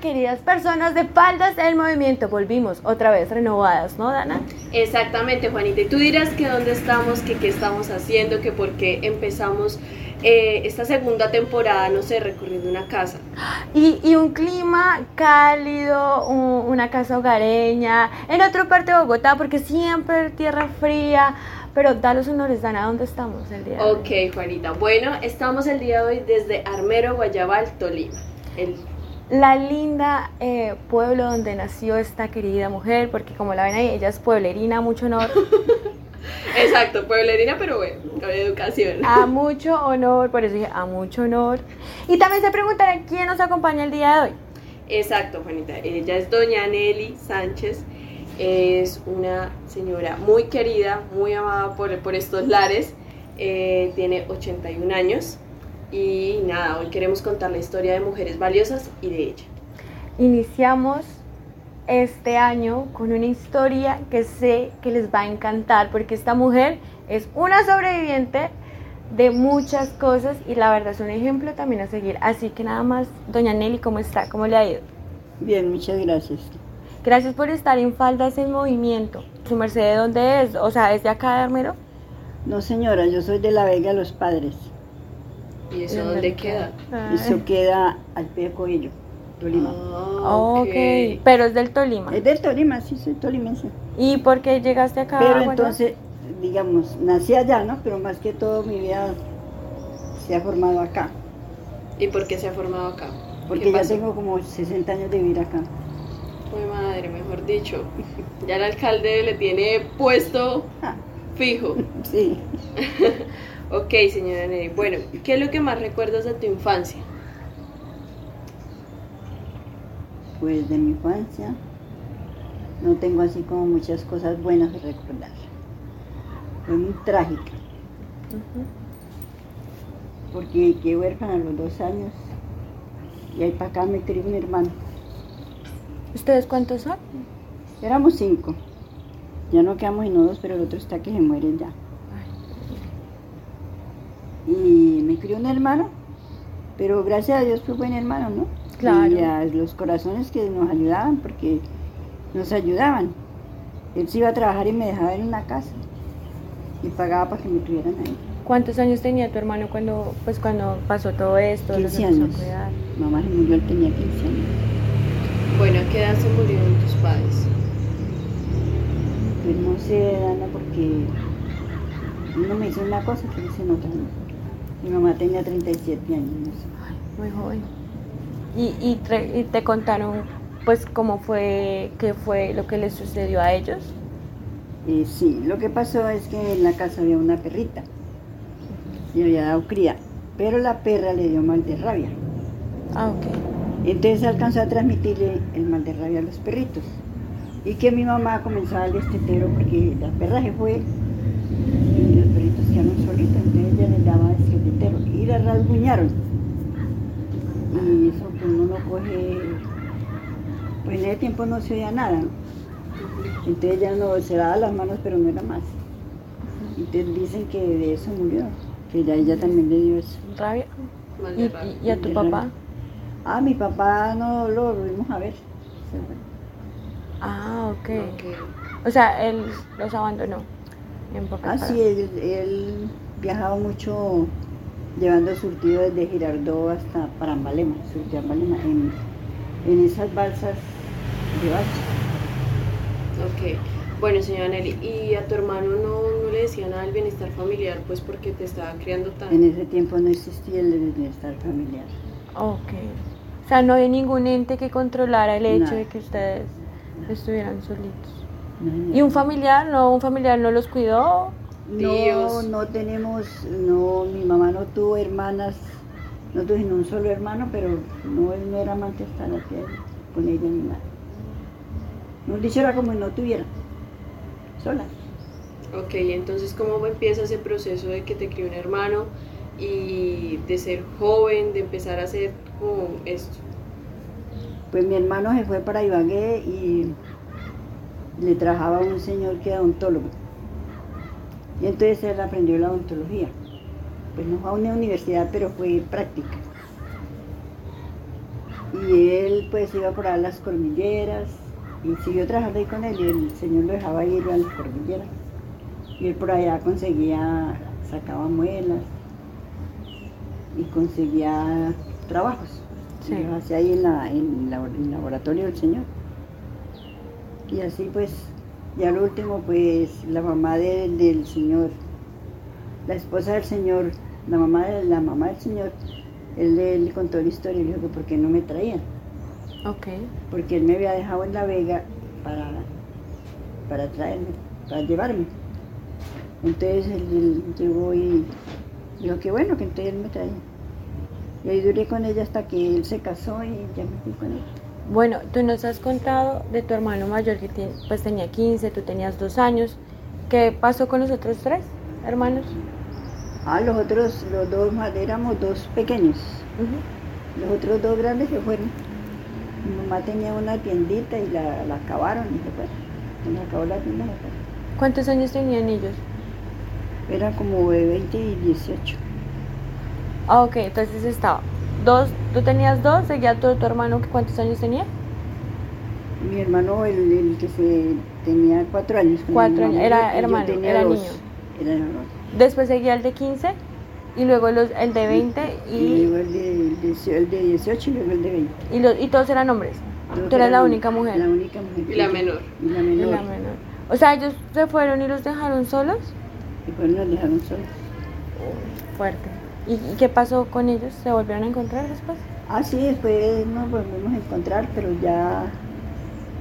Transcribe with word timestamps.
queridas 0.00 0.40
personas 0.40 0.94
de 0.94 1.04
Faldas 1.04 1.56
del 1.56 1.76
Movimiento. 1.76 2.28
Volvimos 2.28 2.80
otra 2.84 3.10
vez 3.10 3.30
renovadas, 3.30 3.98
¿no, 3.98 4.10
Dana? 4.10 4.40
Exactamente, 4.72 5.50
Juanita. 5.50 5.82
Y 5.82 5.86
tú 5.86 5.98
dirás 5.98 6.30
que 6.30 6.48
dónde 6.48 6.72
estamos, 6.72 7.20
que 7.20 7.36
qué 7.36 7.48
estamos 7.48 7.90
haciendo, 7.90 8.40
que 8.40 8.50
por 8.50 8.70
qué 8.72 9.00
empezamos 9.02 9.78
eh, 10.22 10.62
esta 10.64 10.84
segunda 10.84 11.30
temporada, 11.30 11.88
no 11.90 12.02
sé, 12.02 12.20
recorriendo 12.20 12.68
una 12.68 12.86
casa. 12.88 13.18
Y, 13.74 14.14
un 14.16 14.32
clima 14.32 15.06
cálido, 15.14 16.26
una 16.28 16.90
casa 16.90 17.18
hogareña, 17.18 18.10
en 18.28 18.40
otra 18.42 18.68
parte 18.68 18.92
de 18.92 18.98
Bogotá, 18.98 19.36
porque 19.36 19.58
siempre 19.58 20.30
tierra 20.30 20.68
fría. 20.80 21.34
Pero 21.72 21.94
da 21.94 22.14
los 22.14 22.26
honores, 22.26 22.62
Dana, 22.62 22.84
¿dónde 22.84 23.04
estamos 23.04 23.50
el 23.52 23.64
día 23.64 23.76
de 23.76 23.82
hoy? 23.82 23.90
Ok, 24.00 24.34
Juanita. 24.34 24.72
Bueno, 24.72 25.12
estamos 25.22 25.68
el 25.68 25.78
día 25.78 26.02
de 26.02 26.06
hoy 26.06 26.24
desde 26.26 26.64
Armero, 26.66 27.14
Guayabal, 27.14 27.78
Tolima. 27.78 28.18
El 28.56 28.74
la 29.30 29.56
linda 29.56 30.32
eh, 30.40 30.74
pueblo 30.88 31.24
donde 31.24 31.54
nació 31.54 31.96
esta 31.96 32.30
querida 32.30 32.68
mujer, 32.68 33.10
porque 33.10 33.34
como 33.34 33.54
la 33.54 33.64
ven 33.64 33.74
ahí, 33.74 33.88
ella 33.88 34.08
es 34.08 34.18
pueblerina, 34.18 34.80
mucho 34.80 35.06
honor. 35.06 35.30
Exacto, 36.56 37.06
pueblerina, 37.06 37.56
pero 37.58 37.78
bueno, 37.78 37.96
con 38.20 38.30
educación. 38.30 39.04
A 39.04 39.26
mucho 39.26 39.74
honor, 39.86 40.30
por 40.30 40.44
eso 40.44 40.54
dije, 40.54 40.68
a 40.72 40.84
mucho 40.84 41.22
honor. 41.22 41.60
Y 42.08 42.18
también 42.18 42.42
se 42.42 42.50
preguntarán 42.50 43.04
quién 43.04 43.26
nos 43.26 43.40
acompaña 43.40 43.84
el 43.84 43.90
día 43.90 44.14
de 44.14 44.20
hoy. 44.20 44.36
Exacto, 44.88 45.40
Juanita. 45.44 45.78
Ella 45.78 46.16
es 46.16 46.28
doña 46.28 46.66
Nelly 46.66 47.16
Sánchez. 47.16 47.84
Es 48.38 49.00
una 49.06 49.50
señora 49.66 50.16
muy 50.16 50.44
querida, 50.44 51.02
muy 51.14 51.32
amada 51.34 51.76
por, 51.76 51.96
por 51.98 52.14
estos 52.14 52.48
lares. 52.48 52.94
Eh, 53.38 53.92
tiene 53.94 54.26
81 54.28 54.94
años. 54.94 55.38
Y 55.92 56.40
nada, 56.46 56.78
hoy 56.78 56.86
queremos 56.86 57.20
contar 57.20 57.50
la 57.50 57.58
historia 57.58 57.94
de 57.94 58.00
mujeres 58.00 58.38
valiosas 58.38 58.90
y 59.02 59.10
de 59.10 59.22
ella. 59.24 59.44
Iniciamos 60.18 61.04
este 61.88 62.36
año 62.36 62.86
con 62.92 63.12
una 63.12 63.26
historia 63.26 63.98
que 64.10 64.22
sé 64.22 64.70
que 64.82 64.92
les 64.92 65.12
va 65.12 65.20
a 65.20 65.26
encantar 65.26 65.90
porque 65.90 66.14
esta 66.14 66.34
mujer 66.34 66.78
es 67.08 67.28
una 67.34 67.64
sobreviviente 67.64 68.50
de 69.16 69.32
muchas 69.32 69.88
cosas 69.88 70.36
y 70.46 70.54
la 70.54 70.70
verdad 70.70 70.92
es 70.92 71.00
un 71.00 71.10
ejemplo 71.10 71.52
también 71.54 71.80
a 71.80 71.88
seguir. 71.88 72.16
Así 72.20 72.50
que 72.50 72.62
nada 72.62 72.84
más, 72.84 73.08
doña 73.32 73.52
Nelly, 73.52 73.78
¿cómo 73.78 73.98
está? 73.98 74.28
¿Cómo 74.28 74.46
le 74.46 74.56
ha 74.56 74.70
ido? 74.70 74.80
Bien, 75.40 75.70
muchas 75.72 75.98
gracias. 75.98 76.40
Gracias 77.02 77.34
por 77.34 77.48
estar 77.48 77.78
en 77.78 77.94
Faldas 77.94 78.38
en 78.38 78.52
Movimiento. 78.52 79.24
¿Su 79.48 79.56
merced 79.56 79.80
de 79.80 79.96
dónde 79.96 80.42
es? 80.42 80.54
O 80.54 80.70
sea, 80.70 80.94
¿es 80.94 81.02
de 81.02 81.08
acá 81.08 81.38
de 81.38 81.42
Armero? 81.42 81.74
No, 82.46 82.60
señora, 82.60 83.06
yo 83.06 83.22
soy 83.22 83.38
de 83.38 83.50
La 83.50 83.64
Vega 83.64 83.92
Los 83.92 84.12
Padres. 84.12 84.54
¿Y 85.70 85.84
eso 85.84 86.04
dónde 86.04 86.34
queda? 86.34 86.72
Eso 87.14 87.44
queda 87.44 87.98
al 88.14 88.26
pie 88.26 88.48
de 88.48 88.54
Coello, 88.54 88.90
Tolima. 89.38 89.72
Ah, 89.72 90.36
ok, 90.36 91.20
pero 91.22 91.44
es 91.44 91.54
del 91.54 91.70
Tolima. 91.70 92.14
Es 92.14 92.24
del 92.24 92.40
Tolima, 92.40 92.80
sí, 92.80 92.96
soy 92.96 93.14
tolimense. 93.14 93.68
¿Y 93.96 94.18
por 94.18 94.40
qué 94.42 94.60
llegaste 94.60 95.00
acá? 95.00 95.18
Pero 95.20 95.42
entonces, 95.42 95.94
digamos, 96.42 96.96
nací 97.00 97.34
allá, 97.34 97.64
¿no? 97.64 97.78
Pero 97.84 97.98
más 97.98 98.18
que 98.18 98.32
todo 98.32 98.62
mi 98.62 98.80
vida 98.80 99.14
se 100.26 100.34
ha 100.34 100.40
formado 100.40 100.80
acá. 100.80 101.10
¿Y 101.98 102.08
por 102.08 102.26
qué 102.26 102.38
se 102.38 102.48
ha 102.48 102.52
formado 102.52 102.88
acá? 102.88 103.08
Porque 103.46 103.72
ya 103.72 103.82
tengo 103.82 104.14
como 104.14 104.42
60 104.42 104.90
años 104.90 105.10
de 105.10 105.18
vivir 105.18 105.40
acá. 105.40 105.58
Uy, 106.52 106.64
madre, 106.68 107.08
mejor 107.08 107.44
dicho. 107.46 107.84
Ya 108.46 108.56
el 108.56 108.64
alcalde 108.64 109.22
le 109.22 109.34
tiene 109.34 109.86
puesto 109.98 110.64
ah. 110.82 110.94
fijo. 111.36 111.76
Sí. 112.02 112.38
Ok, 113.72 113.94
señora 114.10 114.48
Neri. 114.48 114.68
Bueno, 114.68 114.98
¿qué 115.22 115.34
es 115.34 115.40
lo 115.40 115.48
que 115.48 115.60
más 115.60 115.80
recuerdas 115.80 116.24
de 116.24 116.34
tu 116.34 116.44
infancia? 116.46 117.00
Pues 120.40 120.68
de 120.68 120.76
mi 120.76 120.90
infancia 120.90 121.54
no 122.82 122.96
tengo 122.96 123.22
así 123.22 123.42
como 123.42 123.66
muchas 123.66 124.02
cosas 124.02 124.42
buenas 124.42 124.72
de 124.72 124.80
recordar. 124.80 125.30
Fue 126.66 126.76
muy 126.76 126.94
trágica. 127.04 127.52
Porque 130.32 130.74
quedé 130.82 130.96
huérfana 130.96 131.34
a 131.34 131.38
los 131.38 131.56
dos 131.56 131.80
años 131.80 132.10
y 133.38 133.44
ahí 133.44 133.52
para 133.52 133.70
acá 133.70 133.86
me 133.86 134.00
crió 134.00 134.24
un 134.26 134.34
hermano. 134.34 134.70
¿Ustedes 136.12 136.44
cuántos 136.44 136.82
son? 136.82 136.96
Éramos 137.82 138.14
cinco. 138.14 138.56
Ya 139.52 139.62
no 139.62 139.76
quedamos 139.76 140.06
en 140.06 140.14
dos, 140.14 140.40
pero 140.42 140.56
el 140.56 140.62
otro 140.62 140.76
está 140.76 141.00
que 141.00 141.12
se 141.12 141.20
muere 141.20 141.56
ya 141.56 141.72
y 144.46 145.02
me 145.02 145.16
crió 145.16 145.36
un 145.36 145.46
hermano, 145.46 145.88
pero 146.78 147.04
gracias 147.04 147.40
a 147.40 147.44
Dios 147.44 147.62
fue 147.62 147.74
buen 147.74 147.92
hermano, 147.92 148.30
¿no? 148.30 148.46
Claro. 148.78 149.12
Y 149.12 149.18
a 149.18 149.44
los 149.44 149.74
corazones 149.74 150.30
que 150.30 150.48
nos 150.48 150.70
ayudaban, 150.70 151.16
porque 151.16 151.60
nos 152.34 152.52
ayudaban. 152.52 153.10
Él 153.94 154.08
se 154.08 154.18
iba 154.18 154.28
a 154.28 154.34
trabajar 154.34 154.66
y 154.66 154.72
me 154.72 154.86
dejaba 154.86 155.14
en 155.14 155.26
una 155.26 155.42
casa 155.42 155.70
y 156.82 156.88
pagaba 156.88 157.28
para 157.30 157.42
que 157.42 157.48
me 157.48 157.60
tuvieran 157.60 157.94
ahí. 158.04 158.16
¿Cuántos 158.44 158.78
años 158.78 159.00
tenía 159.00 159.30
tu 159.30 159.38
hermano 159.38 159.68
cuando, 159.70 160.14
pues, 160.24 160.38
cuando 160.38 160.78
pasó 160.88 161.12
todo 161.12 161.38
esto? 161.38 161.76
15 161.76 162.04
años. 162.04 162.30
Mamá 162.98 163.22
se 163.22 163.28
murió, 163.28 163.54
él 163.54 163.66
tenía 163.66 163.90
15 163.90 164.02
años. 164.26 164.46
Bueno, 165.58 165.80
¿a 165.80 165.92
qué 165.92 166.02
edad 166.02 166.14
se 166.16 166.28
murieron 166.30 166.74
tus 166.80 166.94
padres? 166.94 167.46
Pues 169.44 169.56
no 169.56 169.78
sé, 169.78 170.16
Ana, 170.16 170.46
porque 170.52 171.04
uno 172.36 172.54
me 172.54 172.68
hizo 172.68 172.82
una 172.82 173.04
cosa 173.04 173.28
que 173.34 173.42
dice 173.42 173.62
otra. 173.62 173.90
Mi 174.82 174.88
mamá 174.90 175.14
tenía 175.14 175.42
37 175.42 176.14
años. 176.14 176.28
muy 177.18 177.30
joven. 177.30 177.60
¿Y, 178.56 178.74
y, 178.80 179.44
te 179.52 179.62
contaron 179.62 180.22
pues 180.64 180.86
cómo 180.86 181.18
fue, 181.18 181.92
qué 181.98 182.14
fue 182.14 182.52
lo 182.54 182.66
que 182.66 182.78
les 182.78 182.94
sucedió 182.94 183.40
a 183.40 183.52
ellos? 183.52 183.78
Eh, 184.88 185.04
sí, 185.06 185.40
lo 185.44 185.58
que 185.58 185.68
pasó 185.70 186.08
es 186.08 186.26
que 186.28 186.54
en 186.54 186.64
la 186.64 186.72
casa 186.72 187.02
había 187.02 187.16
una 187.16 187.36
perrita 187.36 187.82
y 189.14 189.22
había 189.22 189.44
dado 189.44 189.68
cría, 189.68 189.96
pero 190.36 190.58
la 190.58 190.82
perra 190.82 191.12
le 191.12 191.28
dio 191.28 191.42
mal 191.42 191.64
de 191.64 191.76
rabia. 191.76 192.08
Ah, 192.94 193.10
ok. 193.10 193.86
Entonces 193.86 194.24
alcanzó 194.24 194.62
a 194.62 194.66
transmitirle 194.66 195.40
el 195.54 195.66
mal 195.66 195.84
de 195.84 195.92
rabia 195.92 196.18
a 196.18 196.22
los 196.22 196.38
perritos. 196.38 196.84
Y 197.64 197.74
que 197.74 197.92
mi 197.92 198.04
mamá 198.04 198.42
comenzó 198.42 198.76
a 198.76 198.80
darle 198.80 199.00
estetero 199.00 199.48
porque 199.48 199.94
la 200.00 200.08
perra 200.12 200.42
se 200.42 200.52
fue 200.52 200.80
y 200.80 202.14
los 202.14 202.26
perritos 202.28 202.64
quedaron 202.72 202.96
solitos, 203.04 203.36
entonces 203.36 203.74
ella 203.74 203.88
les 203.88 204.04
daba 204.04 204.30
y 205.20 205.26
la 205.26 205.38
rasguñaron. 205.70 206.10
Y 207.72 208.08
eso 208.08 208.24
pues 208.24 208.44
uno 208.44 208.64
no 208.64 208.90
coge, 208.90 209.38
pues 210.84 210.98
en 210.98 211.04
ese 211.04 211.16
tiempo 211.16 211.46
no 211.46 211.60
se 211.60 211.74
oía 211.74 211.90
nada. 211.90 212.22
Entonces 213.46 213.78
ella 213.78 213.92
no 213.94 214.20
se 214.20 214.36
daba 214.36 214.56
las 214.56 214.72
manos, 214.72 214.98
pero 215.02 215.18
no 215.18 215.28
era 215.28 215.42
más. 215.42 215.62
Entonces 216.76 217.14
dicen 217.14 217.46
que 217.46 217.58
de 217.60 217.94
eso 217.94 218.10
murió, 218.10 218.44
que 218.90 219.04
ya 219.04 219.14
ella 219.14 219.36
también 219.36 219.70
le 219.70 219.80
dio 219.80 219.98
eso. 219.98 220.18
¿Rabia? 220.36 220.66
¿Y, 221.82 221.90
a 221.90 222.00
tu 222.00 222.12
papá? 222.12 222.48
Ah, 223.24 223.40
mi 223.40 223.54
papá 223.54 224.14
no 224.14 224.48
lo 224.48 224.74
volvimos 224.74 225.08
a 225.10 225.18
ver. 225.18 225.34
Ah, 227.20 227.72
ok. 227.72 227.90
O 228.86 228.90
sea, 228.90 229.26
él 229.28 229.44
los 229.78 229.94
abandonó. 229.94 230.38
En 231.14 231.28
ah, 231.42 231.58
sí, 231.58 231.80
él 231.80 232.88
viajaba 233.20 233.56
mucho 233.56 234.26
llevando 234.98 235.34
surtido 235.34 235.82
desde 235.82 236.06
Girardot 236.06 236.70
hasta 236.70 237.06
Parambalema, 237.18 237.76
en, 237.94 238.92
en 239.66 239.84
esas 239.84 240.12
balsas 240.14 240.56
de 241.42 241.50
bache. 241.50 241.80
Ok. 243.24 243.58
Bueno, 244.00 244.22
señora 244.22 244.48
Nelly, 244.48 244.78
¿y 244.82 245.14
a 245.14 245.26
tu 245.26 245.34
hermano 245.34 245.72
no, 245.72 246.00
no, 246.24 246.30
le 246.32 246.42
decía 246.42 246.66
nada 246.68 246.82
del 246.82 246.92
bienestar 246.92 247.28
familiar, 247.32 247.78
pues 247.86 248.00
porque 248.00 248.32
te 248.32 248.44
estaba 248.44 248.72
criando 248.74 249.10
tan... 249.10 249.32
En 249.32 249.44
ese 249.44 249.66
tiempo 249.66 249.98
no 249.98 250.08
existía 250.08 250.60
el 250.60 250.92
bienestar 250.96 251.34
familiar. 251.34 251.84
Ok. 252.34 252.72
O 253.44 253.48
sea, 253.48 253.60
no 253.60 253.74
hay 253.74 253.90
ningún 253.90 254.26
ente 254.26 254.56
que 254.56 254.70
controlara 254.70 255.36
el 255.36 255.44
hecho 255.44 255.74
de 255.74 255.84
que 255.84 255.98
ustedes 255.98 256.46
estuvieran 257.10 257.60
solitos. 257.62 258.24
¿Y 258.92 259.02
un 259.02 259.10
familiar, 259.10 259.68
no, 259.68 259.92
un 259.92 260.00
familiar 260.00 260.38
no 260.38 260.50
los 260.50 260.66
cuidó? 260.66 261.32
No, 261.70 262.42
no 262.42 262.66
tenemos, 262.66 263.44
no, 263.44 264.04
mi 264.04 264.24
mamá 264.24 264.50
no 264.50 264.64
tuvo 264.64 264.96
hermanas, 264.96 265.56
no 266.34 266.42
tuve 266.42 266.64
un 266.64 266.84
solo 266.84 267.08
hermano, 267.08 267.48
pero 267.52 267.78
no, 268.04 268.34
no 268.50 268.58
era 268.58 268.72
amante 268.72 269.04
estar 269.04 269.28
aquí 269.28 269.54
con 270.12 270.28
ella 270.28 270.40
ni 270.42 270.62
nada. 270.62 270.80
No 272.26 272.38
dicho 272.38 272.58
era 272.58 272.74
como 272.74 272.92
si 272.92 272.98
no 272.98 273.08
tuviera, 273.10 273.44
sola. 274.64 274.82
Ok, 275.72 275.94
entonces 275.94 276.54
¿cómo 276.54 276.84
empieza 276.86 277.22
ese 277.22 277.38
proceso 277.38 277.86
de 277.86 278.02
que 278.02 278.16
te 278.16 278.28
crió 278.28 278.48
un 278.48 278.54
hermano 278.54 279.04
y 279.56 280.38
de 280.48 280.58
ser 280.58 280.82
joven, 280.98 281.52
de 281.52 281.60
empezar 281.60 282.00
a 282.00 282.04
hacer 282.04 282.32
como 282.58 282.96
esto? 283.04 283.36
Pues 284.72 284.84
mi 284.86 284.96
hermano 284.96 285.32
se 285.36 285.44
fue 285.44 285.60
para 285.60 285.84
Ibagué 285.84 286.38
y 286.38 286.92
le 288.20 288.34
trabajaba 288.34 288.80
un 288.80 288.98
señor 288.98 289.38
que 289.38 289.50
era 289.50 289.60
odontólogo 289.60 290.19
y 291.60 291.66
entonces 291.66 292.02
él 292.04 292.20
aprendió 292.20 292.58
la 292.58 292.70
odontología. 292.70 293.28
Pues 294.14 294.26
no 294.26 294.38
fue 294.38 294.50
a 294.50 294.54
una 294.54 294.72
universidad, 294.74 295.28
pero 295.32 295.50
fue 295.50 295.82
práctica. 295.90 296.36
Y 298.72 299.08
él 299.10 299.48
pues 299.50 299.74
iba 299.74 299.90
por 299.90 300.06
a 300.06 300.16
las 300.16 300.38
cordilleras 300.40 301.28
y 301.82 301.96
siguió 302.04 302.26
trabajando 302.26 302.58
ahí 302.60 302.64
con 302.66 302.84
él 302.84 302.96
y 303.00 303.04
el 303.08 303.30
señor 303.32 303.64
lo 303.64 303.72
dejaba 303.72 304.04
ir 304.04 304.22
a 304.30 304.36
las 304.36 304.52
cordilleras. 304.52 305.06
Y 305.98 306.08
él 306.08 306.14
por 306.14 306.30
allá 306.30 306.58
conseguía, 306.60 307.54
sacaba 307.90 308.28
muelas 308.28 308.82
y 310.56 310.64
conseguía 310.64 311.74
trabajos. 312.08 312.62
Sí. 313.00 313.14
Y 313.14 313.24
lo 313.24 313.36
hacía 313.36 313.56
ahí 313.58 313.72
en, 313.72 313.82
la, 313.82 314.10
en, 314.10 314.50
la- 314.50 314.66
en 314.66 314.84
el 314.84 314.90
laboratorio 314.90 315.44
del 315.44 315.56
señor. 315.56 315.84
Y 317.50 317.60
así 317.60 317.90
pues, 317.92 318.12
ya 318.78 318.90
lo 318.90 319.04
último 319.04 319.38
pues 319.44 320.04
la 320.06 320.22
mamá 320.22 320.56
de- 320.56 320.88
del 320.88 321.26
señor, 321.26 321.70
la 322.86 322.94
esposa 322.94 323.34
del 323.34 323.44
señor, 323.44 323.90
la 324.28 324.38
mamá 324.38 324.66
de 324.66 324.84
la 324.84 325.00
mamá 325.00 325.28
del 325.28 325.36
señor, 325.36 325.72
él 326.36 326.56
le, 326.56 326.78
le 326.78 326.92
contó 326.92 327.20
la 327.20 327.28
historia 327.28 327.60
y 327.60 327.64
le 327.64 327.68
dijo 327.74 327.80
que 327.82 327.88
por 327.94 328.04
qué 328.04 328.16
no 328.16 328.28
me 328.28 328.40
traían, 328.42 328.80
Ok. 329.66 329.88
porque 330.30 330.56
él 330.56 330.64
me 330.64 330.76
había 330.76 330.92
dejado 330.92 331.24
en 331.24 331.32
La 331.34 331.44
Vega 331.44 331.82
para, 332.24 332.50
para 333.68 333.88
traerme, 333.90 334.26
para 334.68 334.82
llevarme. 334.82 335.24
Entonces 336.42 336.86
él, 336.86 337.02
él 337.12 337.42
llegó 337.58 337.92
y 337.92 338.24
dijo 339.02 339.18
que 339.18 339.30
bueno, 339.30 339.56
que 339.56 339.64
entonces 339.64 339.92
él 339.94 340.00
me 340.00 340.08
traía. 340.08 340.32
Y 341.44 341.48
ahí 341.48 341.60
duré 341.60 341.86
con 341.86 342.04
ella 342.04 342.22
hasta 342.22 342.46
que 342.46 342.76
él 342.76 342.84
se 342.84 343.00
casó 343.00 343.42
y 343.44 343.56
ya 343.76 343.84
me 343.84 343.96
fui 344.04 344.12
con 344.12 344.32
él. 344.32 344.40
Bueno, 344.90 345.20
tú 345.32 345.44
nos 345.44 345.64
has 345.64 345.78
contado 345.78 346.42
de 346.50 346.62
tu 346.62 346.74
hermano 346.74 347.06
mayor 347.06 347.36
que 347.36 347.48
pues 347.86 348.02
tenía 348.02 348.26
15, 348.26 348.72
tú 348.72 348.82
tenías 348.82 349.20
dos 349.20 349.38
años. 349.38 349.76
¿Qué 350.28 350.50
pasó 350.50 350.88
con 350.88 350.98
los 350.98 351.12
otros 351.12 351.36
tres 351.36 351.62
hermanos? 352.04 352.44
Ah, 353.46 353.60
los 353.60 353.76
otros, 353.76 354.26
los 354.32 354.50
dos 354.50 354.72
más, 354.72 354.92
éramos 354.96 355.40
dos 355.40 355.68
pequeños. 355.76 356.16
Los 357.40 357.56
otros 357.56 357.80
dos 357.80 357.98
grandes 357.98 358.30
se 358.30 358.40
fueron. 358.40 358.66
Mi 359.64 359.76
mamá 359.76 360.04
tenía 360.04 360.32
una 360.32 360.58
tiendita 360.58 361.16
y 361.16 361.30
la, 361.30 361.64
la 361.66 361.76
acabaron 361.76 362.24
y 362.26 362.38
se 362.38 362.50
fueron. 362.50 363.46
Acabó 363.46 363.64
la 363.66 363.78
tienda. 363.78 364.06
¿Cuántos 364.76 365.08
años 365.08 365.30
tenían 365.30 365.68
ellos? 365.68 365.94
Era 367.08 367.30
como 367.36 367.70
de 367.70 367.86
20 367.86 368.18
y 368.18 368.34
18. 368.34 368.96
Ah, 370.26 370.42
ok, 370.42 370.56
entonces 370.56 371.04
estaba. 371.04 371.42
Dos, 371.84 372.08
tú 372.34 372.42
tenías 372.42 372.82
dos, 372.82 373.06
seguía 373.06 373.34
tu, 373.34 373.54
tu 373.54 373.66
hermano, 373.66 374.00
¿cuántos 374.12 374.38
años 374.38 374.58
tenía? 374.60 374.84
Mi 376.30 376.40
hermano, 376.40 376.84
el, 376.84 377.10
el 377.12 377.36
que 377.38 377.48
se 377.48 377.94
tenía 378.24 378.64
cuatro 378.70 378.98
años. 378.98 379.20
con 379.24 379.34
Cuatro 379.34 379.64
años, 379.64 379.80
era 379.80 380.10
y 380.10 380.12
yo 380.12 380.18
hermano, 380.18 380.46
tenía 380.46 380.70
era 380.70 380.84
dos. 380.84 380.98
niño. 380.98 381.10
Era 381.60 381.72
hermano. 381.72 381.98
Después 382.36 382.68
seguía 382.68 382.94
el 382.94 383.02
de 383.02 383.12
15 383.12 383.48
y 384.16 384.24
luego 384.24 384.50
los, 384.50 384.68
el 384.78 384.92
de 384.92 385.06
20 385.06 385.40
Y 385.70 385.74
y, 385.76 386.06
luego 386.06 386.16
el 386.18 386.32
de, 386.32 386.50
el 386.52 386.80
de- 386.82 387.16
el 387.16 387.30
de 387.30 387.40
18 387.40 387.90
y 387.90 387.94
luego 387.94 388.12
el 388.12 388.22
de 388.22 388.30
20. 388.30 388.52
y, 388.72 388.78
los, 388.80 388.94
y 389.00 389.08
todos 389.08 389.30
eran 389.30 389.48
hombres. 389.48 389.76
Todos 390.14 390.28
Tú 390.28 390.36
eras 390.36 390.48
eran 390.48 390.60
la 390.60 390.64
única 390.64 390.90
mujer. 390.90 391.16
La 391.16 391.24
única 391.28 391.60
mujer. 391.62 391.84
Y 391.88 391.94
la 391.96 392.08
menor. 392.08 392.40
Y 392.62 392.68
la 392.68 392.80
Y 392.80 392.82
menor. 392.82 393.10
la 393.12 393.22
menor. 393.22 393.52
O 393.88 393.96
sea, 393.96 394.14
ellos 394.14 394.34
se 394.52 394.66
fueron 394.66 395.00
y 395.02 395.08
los 395.08 395.24
dejaron 395.24 395.64
solos. 395.64 395.98
Y 396.68 396.72
pues 396.72 396.90
nos 396.90 397.08
dejaron 397.08 397.40
solos. 397.40 397.66
Fuerte. 398.98 399.28
¿Y, 399.66 399.74
y 399.74 399.94
qué 399.98 400.08
pasó 400.08 400.46
con 400.46 400.68
ellos? 400.68 400.92
¿Se 401.02 401.12
volvieron 401.12 401.44
a 401.44 401.46
encontrar 401.48 401.88
después? 401.88 402.18
Ah, 402.48 402.62
sí, 402.62 402.78
después 402.78 403.46
nos 403.46 403.70
volvimos 403.70 404.12
a 404.12 404.16
encontrar, 404.16 404.68
pero 404.74 404.88
ya, 405.00 405.44